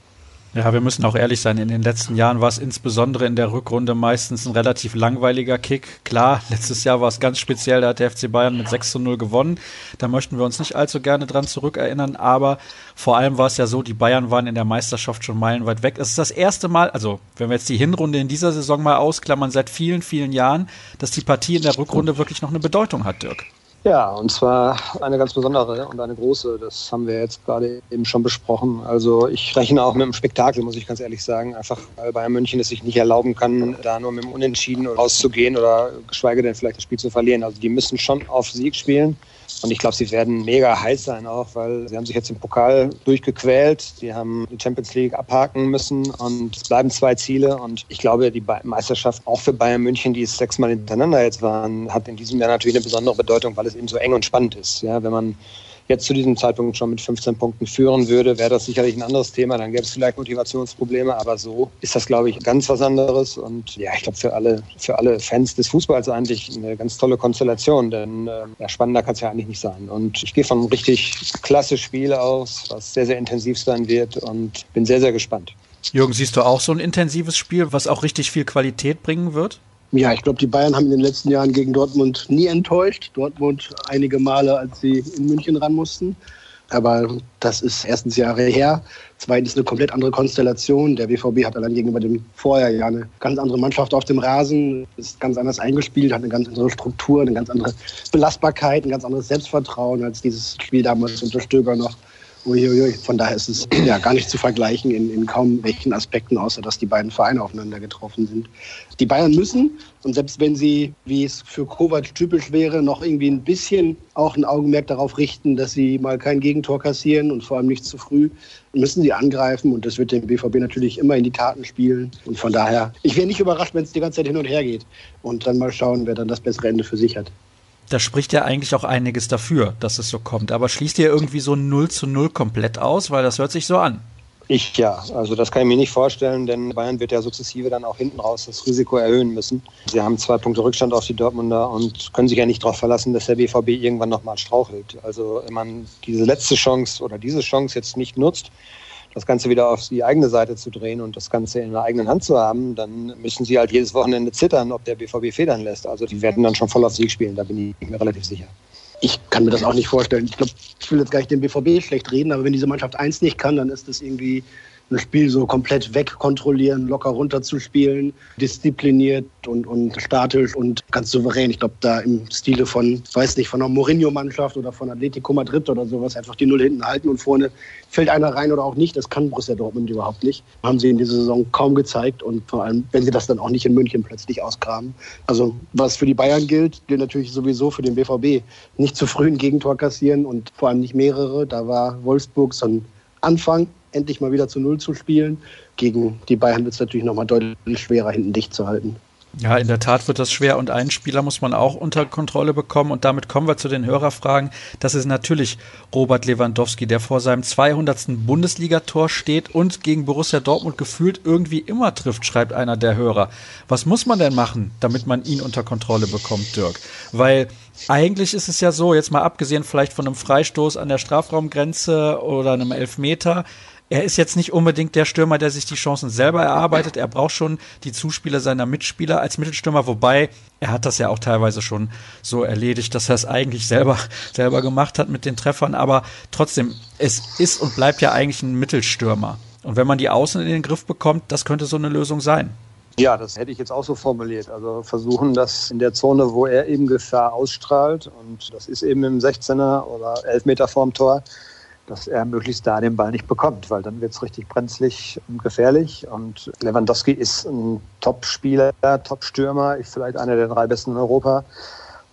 Ja, 0.52 0.73
wir 0.73 0.80
müssen 0.80 1.04
auch 1.04 1.14
ehrlich 1.14 1.40
sein. 1.40 1.59
In 1.59 1.69
den 1.69 1.83
letzten 1.83 2.16
Jahren 2.16 2.40
war 2.40 2.49
es 2.49 2.59
insbesondere 2.59 3.25
in 3.25 3.37
der 3.37 3.52
Rückrunde 3.52 3.95
meistens 3.95 4.47
ein 4.47 4.52
relativ 4.52 4.97
langweiliger 4.97 5.59
Kick. 5.59 6.04
Klar, 6.04 6.42
letztes 6.50 6.83
Jahr 6.83 7.00
war 7.00 7.07
es 7.07 7.21
ganz 7.21 7.38
speziell. 7.38 7.80
Da 7.80 7.90
hat 7.90 8.00
der 8.00 8.11
FC 8.11 8.30
Bayern 8.30 8.57
mit 8.57 8.69
6 8.69 8.90
zu 8.90 8.99
0 8.99 9.16
gewonnen. 9.16 9.61
Da 9.99 10.09
möchten 10.09 10.38
wir 10.38 10.45
uns 10.45 10.59
nicht 10.59 10.75
allzu 10.75 11.00
gerne 11.00 11.26
dran 11.26 11.47
zurückerinnern. 11.47 12.16
Aber 12.16 12.59
vor 12.97 13.16
allem 13.16 13.38
war 13.38 13.47
es 13.47 13.59
ja 13.59 13.69
so, 13.69 13.83
die 13.83 13.95
Bayern 13.95 14.33
waren 14.33 14.49
in 14.49 14.57
der 14.57 14.64
Meisterschaft 14.64 15.25
schon 15.25 15.38
meilenweit 15.38 15.85
weg. 15.85 15.99
Es 15.99 16.09
ist 16.11 16.19
das 16.19 16.33
erste 16.33 16.66
Mal, 16.66 16.90
also 16.90 17.21
wenn 17.37 17.49
wir 17.49 17.54
jetzt 17.54 17.69
die 17.69 17.76
Hinrunde 17.76 18.19
in 18.19 18.26
dieser 18.26 18.50
Saison 18.50 18.83
mal 18.83 18.97
ausklammern, 18.97 19.52
seit 19.52 19.71
vielen, 19.71 20.02
vielen 20.02 20.33
Jahren, 20.33 20.69
dass 20.99 21.12
die 21.12 21.21
Partie 21.21 21.57
in 21.57 21.62
der 21.62 21.78
Rückrunde 21.78 22.19
wirklich 22.19 22.42
noch 22.42 22.50
eine 22.50 22.59
Bedeutung 22.59 23.04
hat, 23.04 23.23
Dirk. 23.23 23.47
Ja, 23.82 24.10
und 24.10 24.30
zwar 24.30 24.78
eine 25.00 25.16
ganz 25.16 25.32
besondere 25.32 25.88
und 25.88 25.99
eine 26.00 26.14
große. 26.14 26.58
Das 26.60 26.92
haben 26.92 27.06
wir 27.06 27.18
jetzt 27.18 27.42
gerade 27.46 27.80
eben 27.90 28.04
schon 28.04 28.22
besprochen. 28.22 28.82
Also 28.84 29.26
ich 29.26 29.56
rechne 29.56 29.82
auch 29.82 29.94
mit 29.94 30.02
einem 30.02 30.12
Spektakel, 30.12 30.62
muss 30.62 30.76
ich 30.76 30.87
ganz 30.87 31.00
ehrlich 31.00 31.25
sagen. 31.25 31.54
Einfach 31.54 31.80
weil 31.96 32.12
Bayern 32.12 32.32
München 32.32 32.60
es 32.60 32.68
sich 32.68 32.82
nicht 32.82 32.99
erlauben 32.99 33.34
kann, 33.34 33.78
da 33.82 33.99
nur 33.99 34.12
mit 34.12 34.25
dem 34.25 34.32
Unentschieden 34.32 34.87
rauszugehen 34.87 35.56
oder 35.56 35.92
geschweige 36.06 36.42
denn 36.42 36.54
vielleicht 36.54 36.76
das 36.76 36.82
Spiel 36.82 36.99
zu 36.99 37.08
verlieren. 37.08 37.42
Also 37.42 37.58
die 37.58 37.70
müssen 37.70 37.96
schon 37.96 38.28
auf 38.28 38.50
Sieg 38.50 38.76
spielen. 38.76 39.16
Und 39.62 39.71
ich 39.71 39.78
glaube, 39.78 39.95
sie 39.95 40.11
werden 40.11 40.45
mega 40.45 40.80
heiß 40.80 41.04
sein 41.04 41.26
auch, 41.26 41.49
weil 41.54 41.88
sie 41.88 41.97
haben 41.97 42.07
sich 42.07 42.14
jetzt 42.14 42.30
im 42.30 42.37
Pokal 42.37 42.90
durchgequält. 43.04 43.80
Sie 43.80 44.14
haben 44.14 44.47
die 44.50 44.59
Champions 44.61 44.95
League 44.95 45.14
abhaken 45.14 45.66
müssen 45.66 46.11
und 46.12 46.57
es 46.57 46.64
bleiben 46.64 46.90
zwei 46.90 47.14
Ziele. 47.14 47.59
Und 47.59 47.85
ich 47.88 47.99
glaube, 47.99 48.30
die 48.30 48.42
Meisterschaft 48.62 49.23
auch 49.26 49.40
für 49.40 49.52
Bayern 49.52 49.83
München, 49.83 50.14
die 50.14 50.23
es 50.23 50.37
sechsmal 50.37 50.71
hintereinander 50.71 51.23
jetzt 51.23 51.42
waren, 51.42 51.92
hat 51.92 52.09
in 52.09 52.16
diesem 52.16 52.40
Jahr 52.40 52.49
natürlich 52.49 52.76
eine 52.76 52.85
besondere 52.85 53.16
Bedeutung, 53.16 53.57
weil 53.57 53.66
es 53.66 53.75
eben 53.75 53.88
so 53.88 53.97
eng 53.97 54.14
und 54.14 54.25
spannend 54.25 54.54
ist. 54.54 54.83
Ja, 54.83 55.02
wenn 55.02 55.12
man 55.12 55.35
jetzt 55.90 56.06
zu 56.06 56.14
diesem 56.14 56.37
Zeitpunkt 56.37 56.76
schon 56.76 56.90
mit 56.90 57.00
15 57.00 57.37
Punkten 57.37 57.66
führen 57.66 58.09
würde, 58.09 58.38
wäre 58.38 58.50
das 58.50 58.64
sicherlich 58.64 58.97
ein 58.97 59.02
anderes 59.02 59.32
Thema. 59.32 59.59
Dann 59.59 59.73
gäbe 59.73 59.82
es 59.82 59.90
vielleicht 59.90 60.16
Motivationsprobleme, 60.16 61.14
aber 61.14 61.37
so 61.37 61.70
ist 61.80 61.94
das, 61.94 62.06
glaube 62.06 62.30
ich, 62.30 62.38
ganz 62.40 62.68
was 62.68 62.80
anderes. 62.80 63.37
Und 63.37 63.76
ja, 63.76 63.92
ich 63.94 64.02
glaube, 64.02 64.16
für 64.16 64.32
alle, 64.32 64.62
für 64.78 64.99
alle 64.99 65.20
Fans 65.20 65.54
des 65.54 65.68
Fußballs 65.68 66.09
eigentlich 66.09 66.56
eine 66.56 66.76
ganz 66.76 66.97
tolle 66.97 67.16
Konstellation, 67.16 67.90
denn 67.90 68.28
äh, 68.28 68.42
ja, 68.59 68.68
spannender 68.68 69.02
kann 69.02 69.14
es 69.14 69.20
ja 69.20 69.30
eigentlich 69.30 69.49
nicht 69.49 69.61
sein. 69.61 69.88
Und 69.88 70.23
ich 70.23 70.32
gehe 70.32 70.44
von 70.44 70.59
einem 70.59 70.68
richtig 70.68 71.32
klasse 71.42 71.76
Spiel 71.76 72.12
aus, 72.14 72.64
was 72.70 72.94
sehr, 72.94 73.06
sehr 73.06 73.18
intensiv 73.18 73.59
sein 73.59 73.88
wird 73.88 74.16
und 74.16 74.64
bin 74.73 74.87
sehr, 74.87 75.00
sehr 75.00 75.12
gespannt. 75.12 75.52
Jürgen, 75.92 76.12
siehst 76.12 76.37
du 76.37 76.42
auch 76.42 76.61
so 76.61 76.73
ein 76.73 76.78
intensives 76.78 77.37
Spiel, 77.37 77.73
was 77.73 77.87
auch 77.87 78.02
richtig 78.02 78.30
viel 78.30 78.44
Qualität 78.44 79.02
bringen 79.02 79.35
wird? 79.35 79.61
Ja, 79.92 80.12
ich 80.12 80.23
glaube, 80.23 80.38
die 80.38 80.47
Bayern 80.47 80.76
haben 80.76 80.85
in 80.85 80.92
den 80.92 81.00
letzten 81.00 81.30
Jahren 81.30 81.52
gegen 81.52 81.73
Dortmund 81.73 82.26
nie 82.28 82.47
enttäuscht. 82.47 83.11
Dortmund 83.14 83.70
einige 83.88 84.20
Male, 84.20 84.56
als 84.56 84.80
sie 84.80 85.02
in 85.16 85.26
München 85.26 85.56
ran 85.56 85.75
mussten. 85.75 86.14
Aber 86.68 87.16
das 87.40 87.62
ist 87.62 87.85
erstens 87.85 88.16
Jahre 88.16 88.44
her. 88.44 88.82
Zweitens 89.18 89.56
eine 89.56 89.64
komplett 89.64 89.92
andere 89.92 90.12
Konstellation. 90.12 90.94
Der 90.94 91.09
BVB 91.09 91.44
hat 91.44 91.56
allein 91.56 91.75
gegenüber 91.75 91.99
dem 91.99 92.25
Vorjahr 92.35 92.87
eine 92.87 93.09
ganz 93.18 93.38
andere 93.40 93.59
Mannschaft 93.59 93.92
auf 93.92 94.04
dem 94.04 94.20
Rasen, 94.20 94.87
ist 94.97 95.18
ganz 95.18 95.37
anders 95.37 95.59
eingespielt, 95.59 96.12
hat 96.12 96.20
eine 96.20 96.28
ganz 96.28 96.47
andere 96.47 96.70
Struktur, 96.70 97.23
eine 97.23 97.32
ganz 97.32 97.50
andere 97.50 97.75
Belastbarkeit, 98.12 98.85
ein 98.85 98.90
ganz 98.90 99.04
anderes 99.04 99.26
Selbstvertrauen 99.26 100.04
als 100.04 100.23
dieses 100.23 100.56
Spiel 100.62 100.85
damals 100.85 101.20
unter 101.25 101.40
Stöger 101.40 101.75
noch. 101.75 101.97
Uiuiui. 102.47 102.92
Von 102.92 103.18
daher 103.18 103.37
ist 103.37 103.49
es 103.49 103.68
ja 103.85 103.99
gar 103.99 104.14
nicht 104.14 104.30
zu 104.30 104.38
vergleichen 104.38 104.90
in, 104.90 105.12
in 105.12 105.26
kaum 105.26 105.62
welchen 105.62 105.92
Aspekten, 105.92 106.38
außer 106.38 106.62
dass 106.62 106.78
die 106.78 106.87
beiden 106.87 107.11
Vereine 107.11 107.42
aufeinander 107.42 107.78
getroffen 107.78 108.26
sind. 108.26 108.49
Die 108.99 109.06
Bayern 109.06 109.32
müssen, 109.32 109.78
und 110.04 110.14
selbst 110.14 110.40
wenn 110.40 110.56
sie, 110.56 110.94
wie 111.04 111.25
es 111.25 111.42
für 111.42 111.66
Kovac 111.66 112.14
typisch 112.14 112.50
wäre, 112.50 112.82
noch 112.82 113.02
irgendwie 113.02 113.30
ein 113.30 113.42
bisschen 113.42 113.97
auch 114.14 114.37
ein 114.37 114.44
Augenmerk 114.44 114.87
darauf 114.87 115.18
richten, 115.18 115.56
dass 115.56 115.73
sie 115.73 115.99
mal 115.99 116.18
kein 116.18 116.40
Gegentor 116.40 116.78
kassieren 116.78 117.30
und 117.30 117.44
vor 117.44 117.59
allem 117.59 117.66
nicht 117.66 117.85
zu 117.85 117.99
früh, 117.99 118.30
müssen 118.73 119.02
sie 119.02 119.12
angreifen. 119.12 119.73
Und 119.73 119.85
das 119.85 119.99
wird 119.99 120.12
dem 120.12 120.26
BVB 120.26 120.56
natürlich 120.56 120.99
immer 120.99 121.16
in 121.16 121.25
die 121.25 121.30
Karten 121.30 121.64
spielen. 121.64 122.11
Und 122.25 122.38
von 122.38 122.52
daher, 122.52 122.92
ich 123.02 123.16
wäre 123.16 123.26
nicht 123.26 123.40
überrascht, 123.40 123.75
wenn 123.75 123.85
es 123.85 123.92
die 123.92 124.00
ganze 124.00 124.16
Zeit 124.16 124.26
hin 124.26 124.37
und 124.37 124.47
her 124.47 124.64
geht. 124.64 124.87
Und 125.23 125.47
dann 125.47 125.59
mal 125.59 125.73
schauen, 125.73 126.06
wer 126.06 126.14
dann 126.14 126.28
das 126.28 126.40
bessere 126.40 126.68
Ende 126.68 126.85
für 126.85 126.97
sich 126.97 127.16
hat 127.16 127.30
da 127.90 127.99
spricht 127.99 128.32
ja 128.32 128.44
eigentlich 128.44 128.75
auch 128.75 128.85
einiges 128.85 129.28
dafür, 129.28 129.75
dass 129.80 129.99
es 129.99 130.09
so 130.09 130.18
kommt. 130.18 130.52
Aber 130.52 130.68
schließt 130.68 130.99
ihr 130.99 131.09
irgendwie 131.09 131.40
so 131.40 131.56
0 131.56 131.90
zu 131.90 132.06
0 132.06 132.30
komplett 132.30 132.78
aus, 132.78 133.11
weil 133.11 133.23
das 133.23 133.38
hört 133.38 133.52
sich 133.52 133.66
so 133.66 133.78
an. 133.78 134.00
Ich 134.47 134.76
ja, 134.76 135.04
also 135.14 135.37
das 135.37 135.52
kann 135.52 135.62
ich 135.62 135.68
mir 135.68 135.76
nicht 135.76 135.92
vorstellen, 135.92 136.44
denn 136.47 136.70
Bayern 136.75 136.99
wird 136.99 137.12
ja 137.12 137.23
sukzessive 137.23 137.70
dann 137.70 137.85
auch 137.85 137.99
hinten 137.99 138.18
raus 138.18 138.47
das 138.47 138.66
Risiko 138.66 138.97
erhöhen 138.97 139.32
müssen. 139.32 139.62
Sie 139.87 140.00
haben 140.00 140.18
zwei 140.18 140.38
Punkte 140.38 140.64
Rückstand 140.64 140.92
auf 140.92 141.06
die 141.06 141.14
Dortmunder 141.14 141.70
und 141.70 142.12
können 142.12 142.26
sich 142.26 142.37
ja 142.38 142.47
nicht 142.47 142.64
darauf 142.64 142.76
verlassen, 142.76 143.12
dass 143.12 143.26
der 143.26 143.37
BVB 143.37 143.68
irgendwann 143.68 144.09
nochmal 144.09 144.38
strauchelt. 144.38 144.99
Also 145.04 145.42
wenn 145.47 145.54
man 145.54 145.87
diese 146.04 146.25
letzte 146.25 146.56
Chance 146.56 147.00
oder 147.00 147.16
diese 147.16 147.42
Chance 147.42 147.76
jetzt 147.76 147.97
nicht 147.97 148.18
nutzt, 148.18 148.50
das 149.14 149.26
Ganze 149.26 149.49
wieder 149.49 149.69
auf 149.69 149.88
die 149.88 150.05
eigene 150.05 150.29
Seite 150.29 150.57
zu 150.57 150.71
drehen 150.71 151.00
und 151.00 151.17
das 151.17 151.31
Ganze 151.31 151.61
in 151.61 151.73
der 151.73 151.83
eigenen 151.83 152.09
Hand 152.09 152.25
zu 152.25 152.38
haben, 152.38 152.75
dann 152.75 153.14
müssen 153.21 153.45
sie 153.45 153.59
halt 153.59 153.73
jedes 153.73 153.93
Wochenende 153.93 154.31
zittern, 154.33 154.73
ob 154.73 154.85
der 154.85 154.95
BVB 154.95 155.33
federn 155.35 155.62
lässt. 155.62 155.87
Also 155.87 156.07
die 156.07 156.23
werden 156.23 156.43
dann 156.43 156.55
schon 156.55 156.69
voll 156.69 156.85
auf 156.85 156.95
Sieg 156.95 157.11
spielen, 157.11 157.35
da 157.35 157.43
bin 157.43 157.75
ich 157.81 157.88
mir 157.88 158.00
relativ 158.00 158.25
sicher. 158.25 158.47
Ich 159.00 159.19
kann 159.31 159.45
mir 159.45 159.50
das 159.50 159.64
auch 159.64 159.73
nicht 159.73 159.88
vorstellen. 159.88 160.26
Ich 160.26 160.37
glaube, 160.37 160.52
ich 160.79 160.90
will 160.93 160.99
jetzt 160.99 161.11
gar 161.11 161.21
nicht 161.21 161.31
den 161.31 161.40
BVB 161.40 161.83
schlecht 161.83 162.12
reden, 162.12 162.33
aber 162.33 162.45
wenn 162.45 162.52
diese 162.52 162.67
Mannschaft 162.67 162.97
eins 162.97 163.23
nicht 163.23 163.38
kann, 163.38 163.57
dann 163.57 163.71
ist 163.71 163.88
das 163.88 164.02
irgendwie 164.02 164.45
ein 164.90 164.99
Spiel 164.99 165.30
so 165.30 165.47
komplett 165.47 165.94
wegkontrollieren, 165.94 166.88
locker 166.88 167.11
runterzuspielen, 167.11 168.12
diszipliniert 168.38 169.25
und, 169.47 169.66
und 169.66 170.00
statisch 170.00 170.56
und 170.56 170.82
ganz 170.90 171.11
souverän. 171.11 171.50
Ich 171.50 171.61
glaube, 171.61 171.75
da 171.80 172.00
im 172.00 172.23
Stile 172.30 172.66
von, 172.66 173.02
weiß 173.12 173.37
nicht, 173.37 173.49
von 173.49 173.62
einer 173.62 173.68
Mourinho-Mannschaft 173.68 174.56
oder 174.56 174.73
von 174.73 174.90
Atletico 174.90 175.32
Madrid 175.32 175.68
oder 175.68 175.87
sowas, 175.87 176.16
einfach 176.16 176.35
die 176.35 176.47
Null 176.47 176.62
hinten 176.62 176.85
halten 176.85 177.09
und 177.09 177.18
vorne 177.18 177.50
fällt 177.88 178.09
einer 178.09 178.28
rein 178.28 178.50
oder 178.50 178.64
auch 178.64 178.75
nicht. 178.75 178.97
Das 178.97 179.09
kann 179.09 179.30
Borussia 179.30 179.54
Dortmund 179.54 179.90
überhaupt 179.90 180.25
nicht. 180.25 180.42
Haben 180.62 180.78
sie 180.78 180.90
in 180.90 180.99
dieser 180.99 181.14
Saison 181.14 181.47
kaum 181.52 181.75
gezeigt 181.75 182.23
und 182.23 182.42
vor 182.49 182.64
allem, 182.64 182.85
wenn 182.90 183.04
sie 183.04 183.11
das 183.11 183.26
dann 183.26 183.38
auch 183.38 183.50
nicht 183.50 183.66
in 183.66 183.75
München 183.75 184.02
plötzlich 184.02 184.42
ausgraben. 184.42 184.94
Also 185.26 185.54
was 185.73 185.97
für 185.97 186.06
die 186.06 186.14
Bayern 186.14 186.47
gilt, 186.47 186.82
gilt 186.88 187.00
natürlich 187.00 187.32
sowieso 187.32 187.70
für 187.70 187.82
den 187.82 187.94
BVB. 187.94 188.42
Nicht 188.76 188.97
zu 188.97 189.06
früh 189.06 189.28
ein 189.28 189.38
Gegentor 189.38 189.76
kassieren 189.76 190.26
und 190.26 190.50
vor 190.56 190.68
allem 190.68 190.80
nicht 190.80 190.94
mehrere. 190.94 191.47
Da 191.47 191.66
war 191.68 192.02
Wolfsburg 192.04 192.54
so 192.54 192.66
ein 192.66 192.85
Anfang, 193.20 193.66
endlich 193.92 194.20
mal 194.20 194.32
wieder 194.32 194.49
zu 194.49 194.61
Null 194.61 194.78
zu 194.78 194.94
spielen. 194.94 195.38
Gegen 195.76 196.20
die 196.28 196.37
Bayern 196.37 196.64
wird 196.64 196.75
es 196.75 196.80
natürlich 196.80 197.04
nochmal 197.04 197.26
deutlich 197.26 197.80
schwerer, 197.80 198.11
hinten 198.11 198.32
dicht 198.32 198.54
zu 198.54 198.66
halten. 198.66 198.97
Ja, 199.38 199.56
in 199.56 199.68
der 199.68 199.78
Tat 199.78 200.09
wird 200.09 200.18
das 200.18 200.32
schwer 200.32 200.59
und 200.59 200.70
einen 200.70 200.90
Spieler 200.90 201.23
muss 201.23 201.40
man 201.40 201.54
auch 201.54 201.76
unter 201.76 202.04
Kontrolle 202.04 202.52
bekommen 202.52 202.90
und 202.90 203.04
damit 203.04 203.28
kommen 203.28 203.47
wir 203.47 203.56
zu 203.56 203.68
den 203.68 203.87
Hörerfragen. 203.87 204.50
Das 204.80 204.97
ist 204.97 205.04
natürlich 205.04 205.56
Robert 205.94 206.26
Lewandowski, 206.26 206.88
der 206.88 206.99
vor 206.99 207.20
seinem 207.20 207.44
200. 207.44 208.06
Bundesligator 208.26 209.09
steht 209.09 209.54
und 209.54 209.85
gegen 209.85 210.04
Borussia 210.04 210.40
Dortmund 210.40 210.78
gefühlt 210.78 211.20
irgendwie 211.23 211.61
immer 211.61 211.94
trifft, 211.94 212.26
schreibt 212.26 212.52
einer 212.52 212.76
der 212.76 212.97
Hörer. 212.97 213.30
Was 213.68 213.87
muss 213.87 214.04
man 214.04 214.18
denn 214.18 214.35
machen, 214.35 214.73
damit 214.80 215.06
man 215.06 215.23
ihn 215.23 215.40
unter 215.40 215.62
Kontrolle 215.62 216.09
bekommt, 216.09 216.56
Dirk? 216.56 216.80
Weil 217.12 217.47
eigentlich 217.87 218.35
ist 218.35 218.49
es 218.49 218.61
ja 218.61 218.73
so, 218.73 218.94
jetzt 218.94 219.12
mal 219.12 219.23
abgesehen 219.23 219.62
vielleicht 219.62 219.92
von 219.92 220.06
einem 220.06 220.16
Freistoß 220.16 220.76
an 220.76 220.88
der 220.88 220.99
Strafraumgrenze 220.99 222.20
oder 222.20 222.54
einem 222.54 222.73
Elfmeter, 222.73 223.44
er 223.90 224.04
ist 224.04 224.16
jetzt 224.16 224.37
nicht 224.37 224.52
unbedingt 224.52 224.94
der 224.94 225.04
Stürmer, 225.04 225.37
der 225.37 225.50
sich 225.50 225.66
die 225.66 225.75
Chancen 225.75 226.11
selber 226.11 226.44
erarbeitet. 226.44 226.97
Er 226.97 227.09
braucht 227.09 227.32
schon 227.32 227.59
die 227.82 227.90
Zuspieler 227.90 228.38
seiner 228.38 228.64
Mitspieler 228.64 229.20
als 229.20 229.37
Mittelstürmer, 229.37 229.88
wobei 229.88 230.30
er 230.61 230.70
hat 230.70 230.87
das 230.87 230.99
ja 230.99 231.09
auch 231.09 231.18
teilweise 231.18 231.61
schon 231.61 231.90
so 232.23 232.44
erledigt, 232.44 232.94
dass 232.94 233.09
er 233.09 233.16
es 233.16 233.26
eigentlich 233.26 233.66
selber, 233.66 233.99
selber 234.32 234.62
gemacht 234.62 235.00
hat 235.00 235.09
mit 235.09 235.25
den 235.25 235.35
Treffern. 235.35 235.75
Aber 235.75 236.04
trotzdem, 236.30 236.73
es 236.99 237.40
ist 237.40 237.61
und 237.61 237.75
bleibt 237.75 238.00
ja 238.00 238.12
eigentlich 238.12 238.44
ein 238.44 238.54
Mittelstürmer. 238.54 239.38
Und 239.64 239.75
wenn 239.75 239.88
man 239.88 239.99
die 239.99 240.09
Außen 240.09 240.40
in 240.40 240.49
den 240.49 240.62
Griff 240.62 240.87
bekommt, 240.87 241.25
das 241.26 241.44
könnte 241.44 241.66
so 241.66 241.76
eine 241.76 241.88
Lösung 241.88 242.20
sein. 242.20 242.50
Ja, 242.97 243.16
das 243.16 243.37
hätte 243.37 243.50
ich 243.50 243.59
jetzt 243.59 243.73
auch 243.73 243.85
so 243.85 243.97
formuliert. 243.97 244.49
Also 244.50 244.85
versuchen, 244.85 245.35
dass 245.35 245.70
in 245.70 245.80
der 245.80 245.94
Zone, 245.94 246.32
wo 246.32 246.47
er 246.47 246.68
eben 246.68 246.87
Gefahr 246.87 247.32
ausstrahlt, 247.32 248.09
und 248.20 248.54
das 248.54 248.68
ist 248.68 248.82
eben 248.82 249.02
im 249.02 249.18
16er 249.18 249.85
oder 249.85 250.25
11 250.26 250.44
Meter 250.44 250.68
vorm 250.68 250.92
Tor, 250.92 251.25
dass 251.90 252.06
er 252.06 252.25
möglichst 252.25 252.66
da 252.66 252.80
den 252.80 252.94
Ball 252.94 253.11
nicht 253.11 253.26
bekommt, 253.26 253.68
weil 253.68 253.82
dann 253.82 254.00
wird 254.00 254.12
es 254.12 254.23
richtig 254.23 254.49
brenzlig 254.49 255.20
und 255.28 255.42
gefährlich. 255.42 256.06
Und 256.09 256.50
Lewandowski 256.61 257.12
ist 257.12 257.47
ein 257.47 257.80
Top-Spieler, 258.00 258.70
Top-Stürmer, 259.04 259.76
vielleicht 259.82 260.16
einer 260.16 260.37
der 260.37 260.49
drei 260.49 260.66
besten 260.68 260.92
in 260.92 260.97
Europa. 260.97 261.44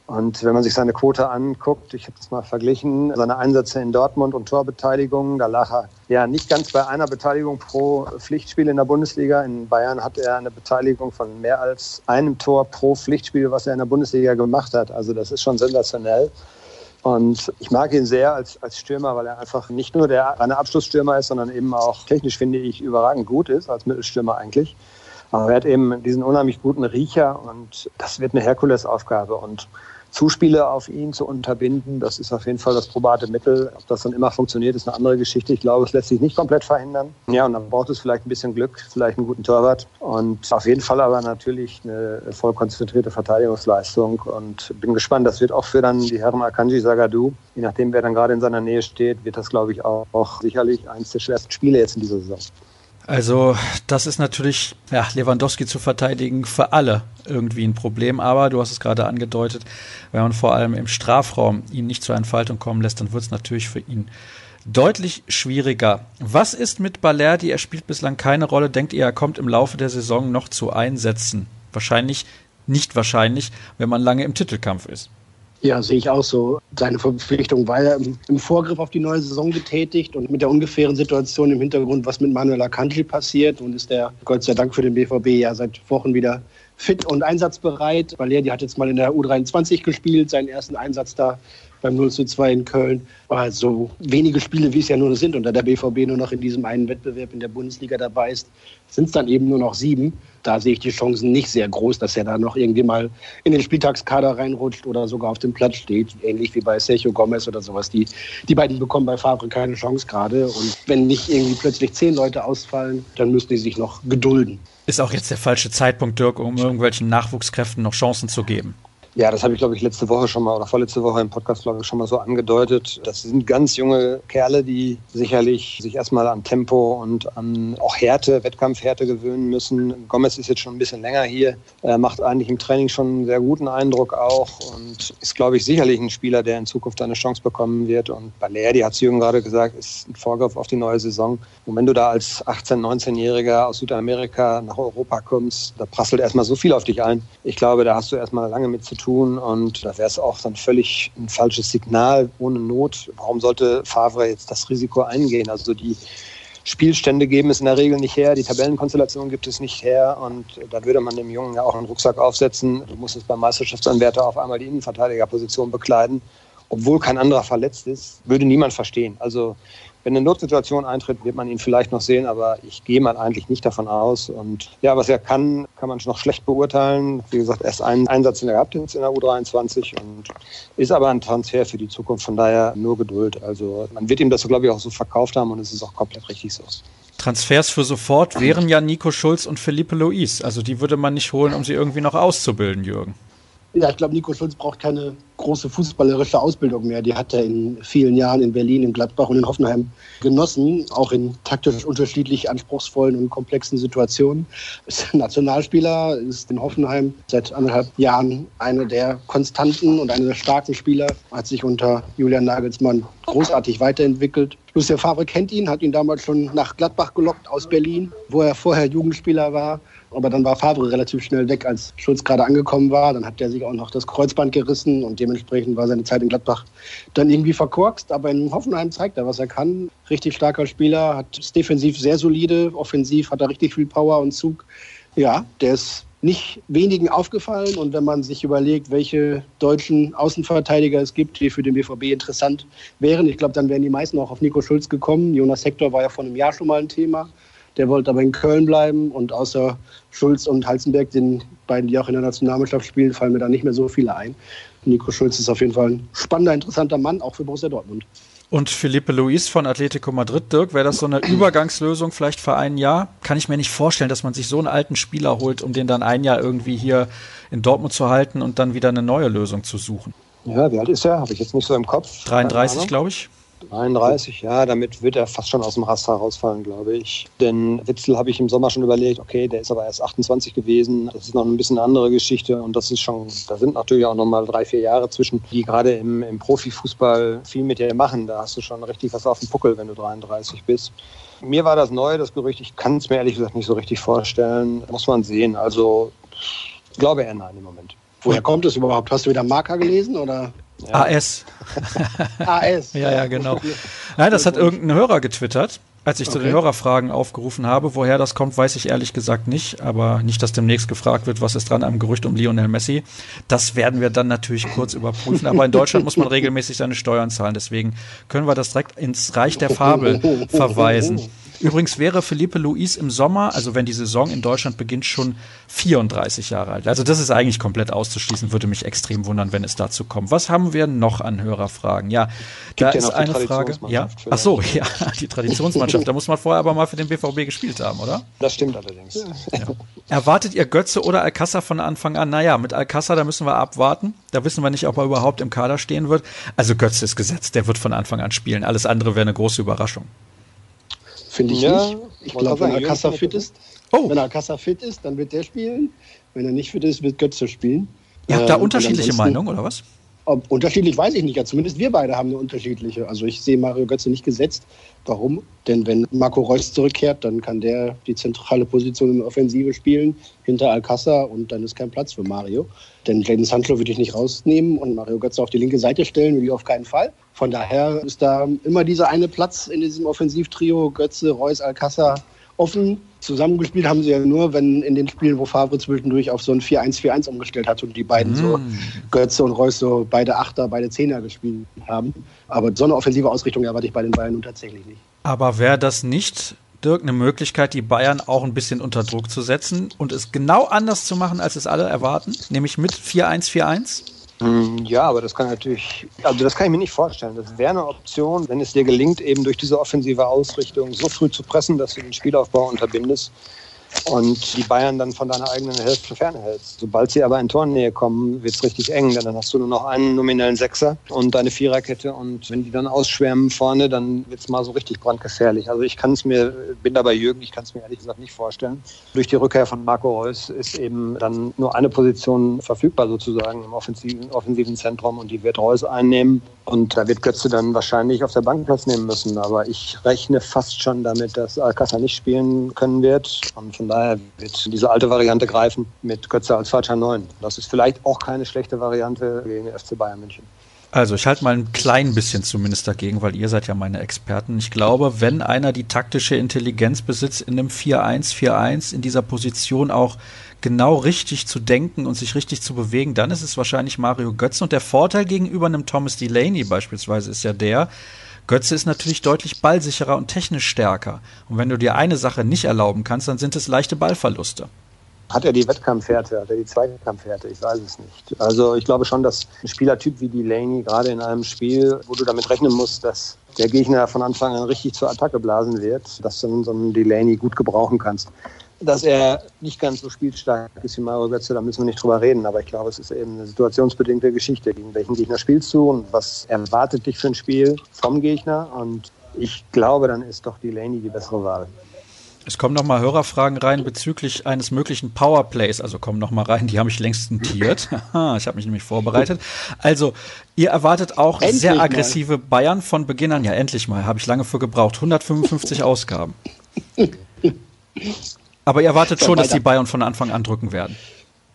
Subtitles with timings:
[0.07, 3.91] Und wenn man sich seine Quote anguckt, ich habe das mal verglichen, seine Einsätze in
[3.91, 8.77] Dortmund und Torbeteiligung, da lag er ja nicht ganz bei einer Beteiligung pro Pflichtspiel in
[8.77, 9.43] der Bundesliga.
[9.43, 13.74] In Bayern hat er eine Beteiligung von mehr als einem Tor pro Pflichtspiel, was er
[13.74, 14.91] in der Bundesliga gemacht hat.
[14.91, 16.31] Also das ist schon sensationell.
[17.08, 20.58] Und ich mag ihn sehr als, als Stürmer, weil er einfach nicht nur der reine
[20.58, 24.76] Abschlussstürmer ist, sondern eben auch technisch, finde ich, überragend gut ist, als Mittelstürmer eigentlich.
[25.32, 29.36] Aber er hat eben diesen unheimlich guten Riecher und das wird eine Herkulesaufgabe.
[29.36, 29.70] Und
[30.17, 31.99] Zuspiele auf ihn zu unterbinden.
[31.99, 33.71] Das ist auf jeden Fall das probate Mittel.
[33.75, 35.53] Ob das dann immer funktioniert, ist eine andere Geschichte.
[35.53, 37.13] Ich glaube, es lässt sich nicht komplett verhindern.
[37.27, 40.65] Ja, und dann braucht es vielleicht ein bisschen Glück, vielleicht einen guten Torwart und auf
[40.65, 44.19] jeden Fall aber natürlich eine voll konzentrierte Verteidigungsleistung.
[44.25, 45.27] Und bin gespannt.
[45.27, 48.41] Das wird auch für dann die Herren Akanji Sagadu, je nachdem, wer dann gerade in
[48.41, 51.95] seiner Nähe steht, wird das, glaube ich, auch, auch sicherlich eines der schwersten Spiele jetzt
[51.95, 52.39] in dieser Saison.
[53.08, 58.20] Also das ist natürlich, ja, Lewandowski zu verteidigen für alle irgendwie ein Problem.
[58.20, 59.63] Aber du hast es gerade angedeutet,
[60.12, 63.32] wenn man vor allem im Strafraum ihn nicht zur Entfaltung kommen lässt, dann wird es
[63.32, 64.10] natürlich für ihn
[64.65, 66.02] deutlich schwieriger.
[66.20, 67.50] Was ist mit Balerdi?
[67.50, 68.70] Er spielt bislang keine Rolle.
[68.70, 71.48] Denkt ihr, er kommt im Laufe der Saison noch zu Einsätzen?
[71.72, 72.26] Wahrscheinlich
[72.67, 75.10] nicht wahrscheinlich, wenn man lange im Titelkampf ist.
[75.62, 76.60] Ja, sehe ich auch so.
[76.78, 80.96] Seine Verpflichtung war ja im, Vorgriff auf die neue Saison getätigt und mit der ungefähren
[80.96, 84.84] Situation im Hintergrund, was mit Manuel Akanji passiert und ist der Gott sei Dank für
[84.84, 86.41] den BVB ja seit Wochen wieder
[86.76, 88.13] fit und einsatzbereit.
[88.17, 91.39] Valerdi hat jetzt mal in der U23 gespielt, seinen ersten Einsatz da
[91.88, 93.08] beim 0 zu 2 in Köln.
[93.30, 96.32] Aber so wenige Spiele, wie es ja nur sind, und da der BVB nur noch
[96.32, 98.47] in diesem einen Wettbewerb in der Bundesliga dabei ist,
[98.89, 100.13] sind es dann eben nur noch sieben.
[100.43, 103.10] Da sehe ich die Chancen nicht sehr groß, dass er da noch irgendwie mal
[103.43, 107.47] in den Spieltagskader reinrutscht oder sogar auf dem Platz steht, ähnlich wie bei Sergio Gomez
[107.47, 107.89] oder sowas.
[107.89, 108.06] Die,
[108.47, 110.47] die beiden bekommen bei Favre keine Chance gerade.
[110.47, 114.60] Und wenn nicht irgendwie plötzlich zehn Leute ausfallen, dann müssen die sich noch gedulden.
[114.86, 118.76] Ist auch jetzt der falsche Zeitpunkt, Dirk, um irgendwelchen Nachwuchskräften noch Chancen zu geben.
[119.17, 121.63] Ja, das habe ich, glaube ich, letzte Woche schon mal oder vorletzte Woche im Podcast,
[121.63, 123.01] glaube ich, schon mal so angedeutet.
[123.03, 128.43] Das sind ganz junge Kerle, die sicherlich sich erstmal an Tempo und an auch Härte,
[128.43, 130.08] Wettkampfhärte gewöhnen müssen.
[130.08, 133.25] Gomez ist jetzt schon ein bisschen länger hier, er macht eigentlich im Training schon einen
[133.25, 137.15] sehr guten Eindruck auch und ist, glaube ich, sicherlich ein Spieler, der in Zukunft eine
[137.15, 138.12] Chance bekommen wird.
[138.12, 141.39] Und Balerdi, hat Jürgen gerade gesagt, ist ein Vorgriff auf die neue Saison.
[141.65, 146.45] Und wenn du da als 18-, 19-Jähriger aus Südamerika nach Europa kommst, da prasselt erstmal
[146.45, 147.23] so viel auf dich ein.
[147.43, 150.20] Ich glaube, da hast du erstmal lange mit zu tun tun und da wäre es
[150.20, 153.10] auch dann völlig ein falsches Signal ohne Not.
[153.15, 155.50] Warum sollte Favre jetzt das Risiko eingehen?
[155.50, 155.96] Also die
[156.65, 160.46] Spielstände geben es in der Regel nicht her, die Tabellenkonstellation gibt es nicht her und
[160.70, 162.84] da würde man dem Jungen ja auch einen Rucksack aufsetzen.
[162.86, 166.22] Du musst jetzt beim Meisterschaftsanwärter auf einmal die Innenverteidigerposition bekleiden,
[166.67, 169.15] obwohl kein anderer verletzt ist, würde niemand verstehen.
[169.20, 169.56] Also
[170.08, 173.50] wenn eine Notsituation eintritt, wird man ihn vielleicht noch sehen, aber ich gehe mal eigentlich
[173.50, 174.30] nicht davon aus.
[174.30, 177.22] Und ja, was er kann, kann man noch schlecht beurteilen.
[177.30, 180.30] Wie gesagt, erst einen Einsatz in der gehabt in der U23 und
[180.78, 182.24] ist aber ein Transfer für die Zukunft.
[182.24, 183.43] Von daher nur Geduld.
[183.43, 185.93] Also man wird ihm das, glaube ich, auch so verkauft haben und es ist auch
[185.93, 186.63] komplett richtig so.
[187.17, 190.41] Transfers für sofort wären ja Nico Schulz und Felipe Luis.
[190.41, 193.13] Also die würde man nicht holen, um sie irgendwie noch auszubilden, Jürgen.
[193.80, 197.04] Ja, ich glaube, Nico Schulz braucht keine große fußballerische Ausbildung mehr.
[197.04, 199.88] Die hat er in vielen Jahren in Berlin, in Gladbach und in Hoffenheim
[200.20, 204.48] genossen, auch in taktisch unterschiedlich anspruchsvollen und komplexen Situationen.
[204.88, 210.74] Ist Nationalspieler, ist in Hoffenheim seit anderthalb Jahren einer der konstanten und einer der starken
[210.74, 214.58] Spieler, hat sich unter Julian Nagelsmann großartig weiterentwickelt.
[214.74, 218.56] Lucien Favre kennt ihn, hat ihn damals schon nach Gladbach gelockt aus Berlin, wo er
[218.56, 219.80] vorher Jugendspieler war.
[220.12, 223.13] Aber dann war Favre relativ schnell weg, als Schulz gerade angekommen war.
[223.13, 226.30] Dann hat er sich auch noch das Kreuzband gerissen und dementsprechend war seine Zeit in
[226.30, 226.65] Gladbach
[227.13, 228.12] dann irgendwie verkorkst.
[228.12, 229.89] Aber in Hoffenheim zeigt er, was er kann.
[230.10, 234.32] Richtig starker Spieler, hat ist defensiv sehr solide, offensiv hat er richtig viel Power und
[234.32, 234.65] Zug.
[235.15, 237.76] Ja, der ist nicht wenigen aufgefallen.
[237.78, 242.65] Und wenn man sich überlegt, welche deutschen Außenverteidiger es gibt, die für den BVB interessant
[243.00, 245.34] wären, ich glaube, dann wären die meisten auch auf Nico Schulz gekommen.
[245.34, 247.30] Jonas Hector war ja vor einem Jahr schon mal ein Thema.
[247.78, 249.78] Der wollte aber in Köln bleiben und außer
[250.12, 253.63] Schulz und Halzenberg, den beiden, die auch in der Nationalmannschaft spielen, fallen mir da nicht
[253.63, 254.36] mehr so viele ein.
[254.86, 258.06] Nico Schulz ist auf jeden Fall ein spannender, interessanter Mann, auch für Borussia Dortmund.
[258.50, 262.78] Und Felipe Luis von Atletico Madrid, Dirk, wäre das so eine Übergangslösung vielleicht für ein
[262.78, 263.10] Jahr?
[263.22, 265.86] Kann ich mir nicht vorstellen, dass man sich so einen alten Spieler holt, um den
[265.86, 267.10] dann ein Jahr irgendwie hier
[267.52, 270.13] in Dortmund zu halten und dann wieder eine neue Lösung zu suchen.
[270.46, 271.20] Ja, wie alt ist er?
[271.20, 272.24] Habe ich jetzt nicht so im Kopf.
[272.24, 273.28] 33, glaube ich.
[273.70, 277.26] 33, ja, damit wird er fast schon aus dem Raster rausfallen, glaube ich.
[277.39, 281.10] Denn Witzel habe ich im Sommer schon überlegt, okay, der ist aber erst 28 gewesen.
[281.13, 284.06] Das ist noch ein bisschen eine andere Geschichte und das ist schon, da sind natürlich
[284.06, 287.93] auch noch mal drei, vier Jahre zwischen, die gerade im, im Profifußball viel mit dir
[287.93, 288.28] machen.
[288.28, 290.91] Da hast du schon richtig was auf dem Puckel, wenn du 33 bist.
[291.41, 292.62] Mir war das neu, das Gerücht.
[292.62, 294.84] Ich kann es mir ehrlich gesagt nicht so richtig vorstellen.
[294.89, 295.56] Muss man sehen.
[295.56, 296.12] Also,
[296.98, 297.96] glaube eher nein im Moment.
[298.22, 299.12] Woher kommt es überhaupt?
[299.12, 300.52] Hast du wieder Marker gelesen oder?
[300.86, 301.06] Ja.
[301.06, 301.46] AS.
[302.40, 302.94] AS.
[302.94, 303.60] ja, ja, genau.
[304.18, 305.80] Nein, das hat irgendein Hörer getwittert.
[306.08, 306.38] Als ich okay.
[306.38, 309.82] zu den Hörerfragen aufgerufen habe, woher das kommt, weiß ich ehrlich gesagt nicht.
[309.82, 313.04] Aber nicht, dass demnächst gefragt wird, was ist dran am Gerücht um Lionel Messi.
[313.50, 315.48] Das werden wir dann natürlich kurz überprüfen.
[315.48, 317.54] Aber in Deutschland muss man regelmäßig seine Steuern zahlen.
[317.54, 317.94] Deswegen
[318.30, 321.30] können wir das direkt ins Reich der Fabel verweisen.
[321.60, 325.36] Übrigens wäre Felipe Luis im Sommer, also wenn die Saison in Deutschland beginnt, schon
[325.67, 326.88] 34 Jahre alt.
[326.88, 330.32] Also das ist eigentlich komplett auszuschließen, würde mich extrem wundern, wenn es dazu kommt.
[330.32, 332.12] Was haben wir noch an Hörerfragen?
[332.12, 332.30] Ja,
[332.76, 333.76] Gibt da ist eine Frage.
[333.88, 334.86] Ja, ach so, ja,
[335.20, 336.08] die Traditionsmannschaft.
[336.08, 338.22] da muss man vorher aber mal für den BVB gespielt haben, oder?
[338.39, 339.15] Das stimmt allerdings.
[339.52, 339.67] Ja.
[340.10, 342.30] Erwartet ihr Götze oder Alcázar von Anfang an?
[342.30, 344.13] Naja, mit Alcázar, da müssen wir abwarten.
[344.32, 346.24] Da wissen wir nicht, ob er überhaupt im Kader stehen wird.
[346.56, 348.63] Also Götze ist gesetzt, der wird von Anfang an spielen.
[348.63, 350.06] Alles andere wäre eine große Überraschung.
[351.38, 351.97] Finde ich ja, nicht.
[352.23, 353.54] Ich glaube, wenn Alcázar fit ist,
[353.91, 354.10] oh.
[354.10, 355.91] wenn Alcázar fit ist, dann wird der spielen.
[356.34, 357.88] Wenn er nicht fit ist, wird Götze spielen.
[358.28, 359.84] Ihr habt da ähm, unterschiedliche Meinungen, oder was?
[360.28, 361.38] Ob, unterschiedlich weiß ich nicht.
[361.38, 363.08] Ja, zumindest wir beide haben eine unterschiedliche.
[363.08, 364.63] Also ich sehe Mario Götze nicht gesetzt.
[365.06, 365.42] Warum?
[365.68, 370.18] Denn wenn Marco Reus zurückkehrt, dann kann der die zentrale Position in der Offensive spielen,
[370.44, 372.68] hinter Alcázar und dann ist kein Platz für Mario.
[373.08, 376.36] Denn Jaden Sancho würde ich nicht rausnehmen und Mario Götze auf die linke Seite stellen,
[376.36, 377.13] will ich auf keinen Fall.
[377.32, 382.22] Von daher ist da immer dieser eine Platz in diesem Offensivtrio Götze, Reus, Alcázar
[382.58, 383.00] offen.
[383.20, 386.62] Zusammengespielt haben sie ja nur, wenn in den Spielen, wo Favre zwischendurch auf so ein
[386.62, 388.36] 4-1-4-1 umgestellt hat und die beiden mm.
[388.36, 388.60] so,
[389.10, 392.13] Götze und Reus, so beide Achter, beide Zehner gespielt haben.
[392.48, 395.00] Aber so eine offensive Ausrichtung erwarte ich bei den Bayern nun tatsächlich nicht.
[395.24, 399.41] Aber wäre das nicht, Dirk, eine Möglichkeit, die Bayern auch ein bisschen unter Druck zu
[399.41, 402.36] setzen und es genau anders zu machen, als es alle erwarten?
[402.50, 404.16] Nämlich mit 4-1-4-1?
[404.41, 407.36] Hm, ja, aber das kann natürlich, also das kann ich mir nicht vorstellen.
[407.36, 411.30] Das wäre eine Option, wenn es dir gelingt, eben durch diese offensive Ausrichtung so früh
[411.32, 413.34] zu pressen, dass du den Spielaufbau unterbindest
[414.06, 416.80] und die Bayern dann von deiner eigenen Hälfte fernhältst.
[416.80, 419.67] Sobald sie aber in Tornähe kommen, wird es richtig eng, denn dann hast du nur
[419.67, 424.39] noch einen nominellen Sechser und deine Viererkette und wenn die dann ausschwärmen vorne, dann wird
[424.39, 425.69] es mal so richtig brandgefährlich.
[425.69, 428.19] Also ich kann es mir, bin da bei Jürgen, ich kann es mir ehrlich gesagt
[428.19, 428.82] nicht vorstellen.
[429.13, 433.73] Durch die Rückkehr von Marco Reus ist eben dann nur eine Position verfügbar sozusagen im
[433.73, 438.34] offensiven, offensiven Zentrum und die wird Reus einnehmen und da wird Götze dann wahrscheinlich auf
[438.34, 439.38] der Bank Platz nehmen müssen.
[439.38, 443.39] Aber ich rechne fast schon damit, dass Alcázar nicht spielen können wird.
[443.56, 447.28] Und von daher wird diese alte Variante greifen mit Götze als falscher Neun.
[447.42, 450.44] Das ist vielleicht auch keine schlechte Variante gegen FC Bayern München.
[450.90, 454.58] Also ich halte mal ein klein bisschen zumindest dagegen, weil ihr seid ja meine Experten.
[454.58, 460.18] Ich glaube, wenn einer die taktische Intelligenz besitzt, in einem 4-1-4-1 in dieser Position auch
[460.62, 464.63] genau richtig zu denken und sich richtig zu bewegen, dann ist es wahrscheinlich Mario Götze.
[464.63, 467.90] Und der Vorteil gegenüber einem Thomas Delaney beispielsweise ist ja der,
[468.47, 471.19] Götze ist natürlich deutlich ballsicherer und technisch stärker.
[471.49, 474.69] Und wenn du dir eine Sache nicht erlauben kannst, dann sind es leichte Ballverluste.
[475.29, 477.49] Hat er die Wettkampfhärte, hat er die Zweikampfhärte?
[477.49, 478.39] Ich weiß es nicht.
[478.39, 482.23] Also ich glaube schon, dass ein Spielertyp wie Delaney gerade in einem Spiel, wo du
[482.23, 486.39] damit rechnen musst, dass der Gegner von Anfang an richtig zur Attacke blasen wird, dass
[486.39, 488.29] du so einen Delaney gut gebrauchen kannst.
[488.80, 492.22] Dass er nicht ganz so spielstark ist wie Mario Götze, da müssen wir nicht drüber
[492.22, 492.46] reden.
[492.46, 494.74] Aber ich glaube, es ist eben eine situationsbedingte Geschichte.
[494.74, 498.70] Gegen welchen Gegner spielst du und was erwartet dich für ein Spiel vom Gegner?
[498.76, 501.68] Und ich glaube, dann ist doch Delaney die bessere Wahl.
[502.46, 505.82] Es kommen nochmal Hörerfragen rein bezüglich eines möglichen Powerplays.
[505.82, 507.90] Also kommen nochmal rein, die habe ich längst notiert.
[507.92, 509.42] ich habe mich nämlich vorbereitet.
[509.80, 510.13] Also,
[510.56, 512.44] ihr erwartet auch endlich sehr aggressive mal.
[512.50, 513.44] Bayern von Beginn an.
[513.44, 514.06] Ja, endlich mal.
[514.06, 514.96] Habe ich lange für gebraucht.
[514.96, 516.36] 155 Ausgaben.
[518.67, 520.97] Aber ihr erwartet schon, dass die Bayern von Anfang an drücken werden.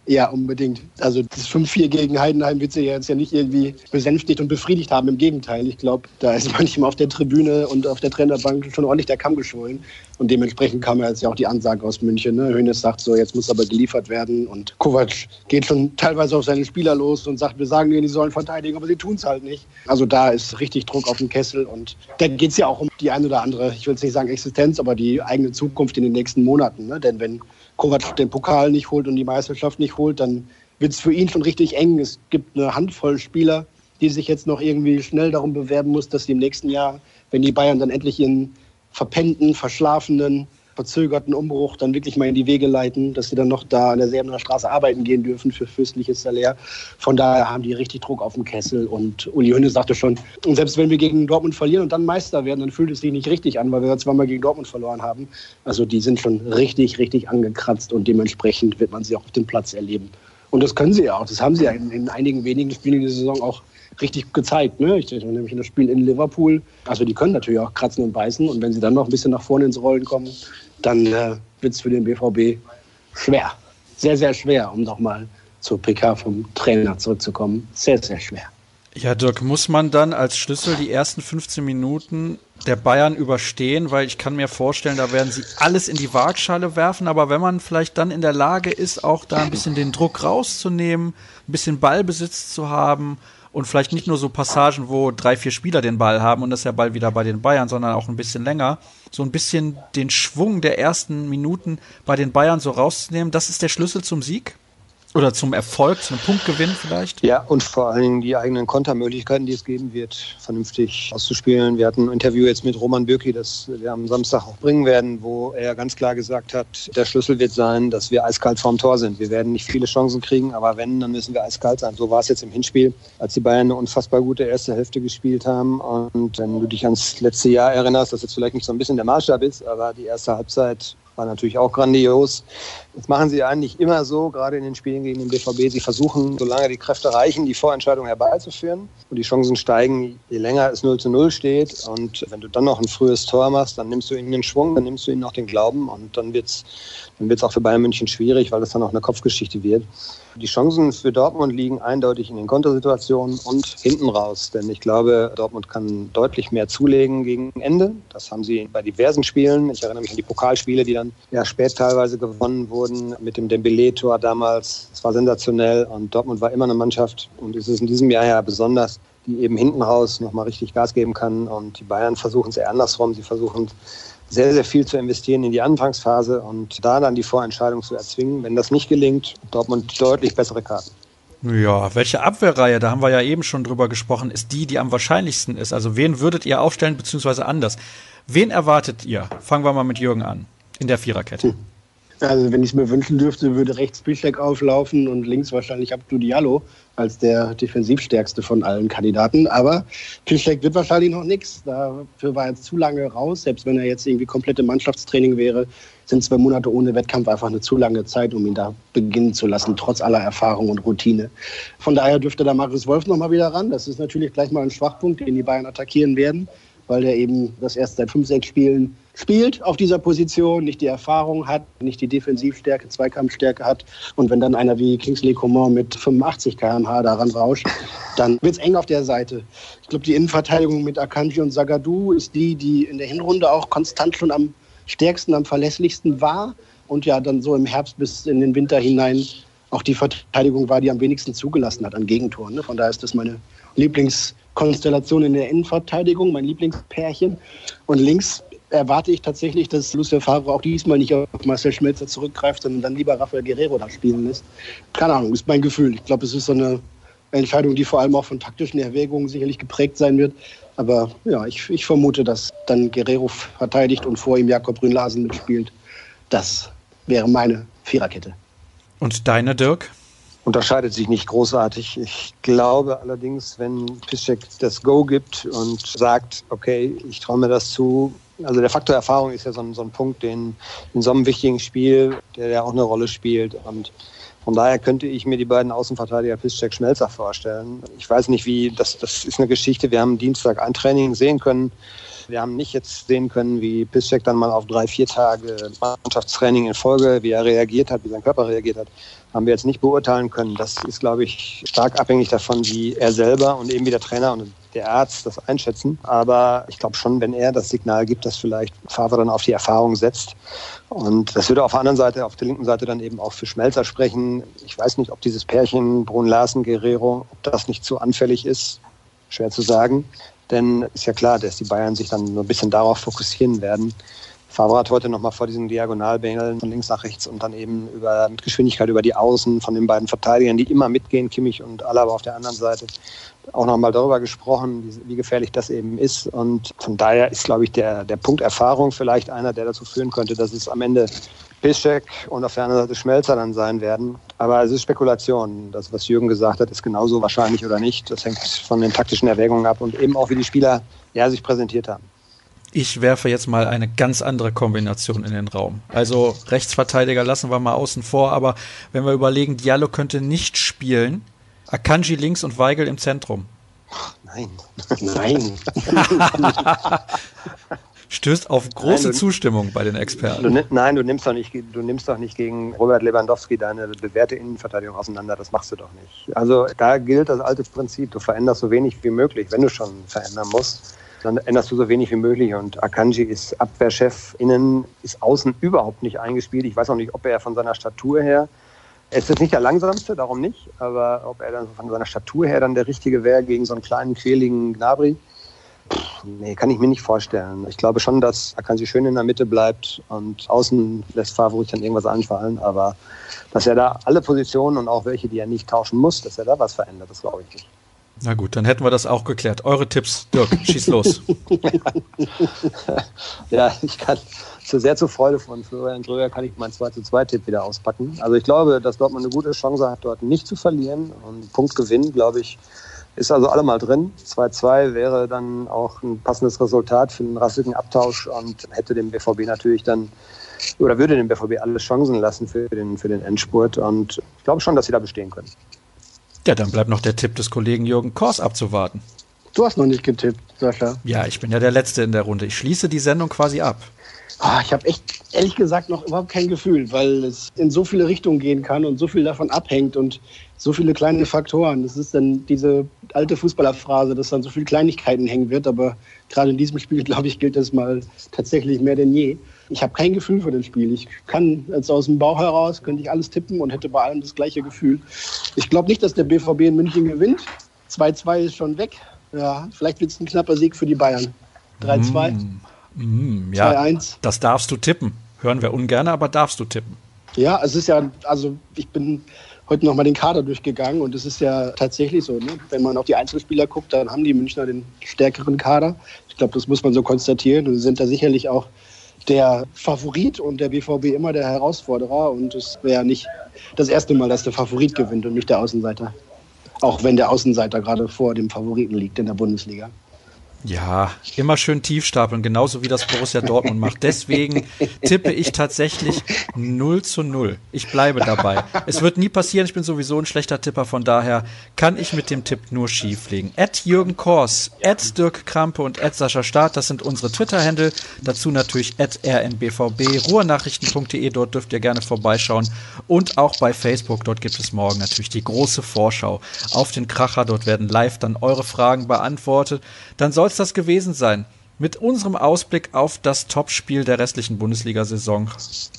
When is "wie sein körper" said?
298.05-298.49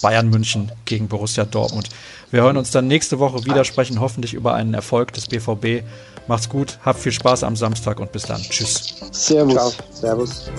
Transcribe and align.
Bayern 0.01 0.29
München 0.29 0.71
gegen 0.85 1.07
Borussia 1.07 1.43
Dortmund. 1.43 1.89
Wir 2.31 2.41
hören 2.41 2.57
uns 2.57 2.71
dann 2.71 2.87
nächste 2.87 3.19
Woche 3.19 3.43
wieder, 3.45 3.65
sprechen 3.65 3.99
hoffentlich 3.99 4.33
über 4.33 4.53
einen 4.53 4.73
Erfolg 4.73 5.11
des 5.13 5.27
BVB. 5.27 5.83
Macht's 6.27 6.47
gut, 6.47 6.79
habt 6.85 6.99
viel 6.99 7.11
Spaß 7.11 7.43
am 7.43 7.55
Samstag 7.55 7.99
und 7.99 8.11
bis 8.11 8.23
dann. 8.23 8.41
Tschüss. 8.41 8.95
Servus. 9.11 9.53
Ciao. 9.55 9.71
Servus. 9.91 10.51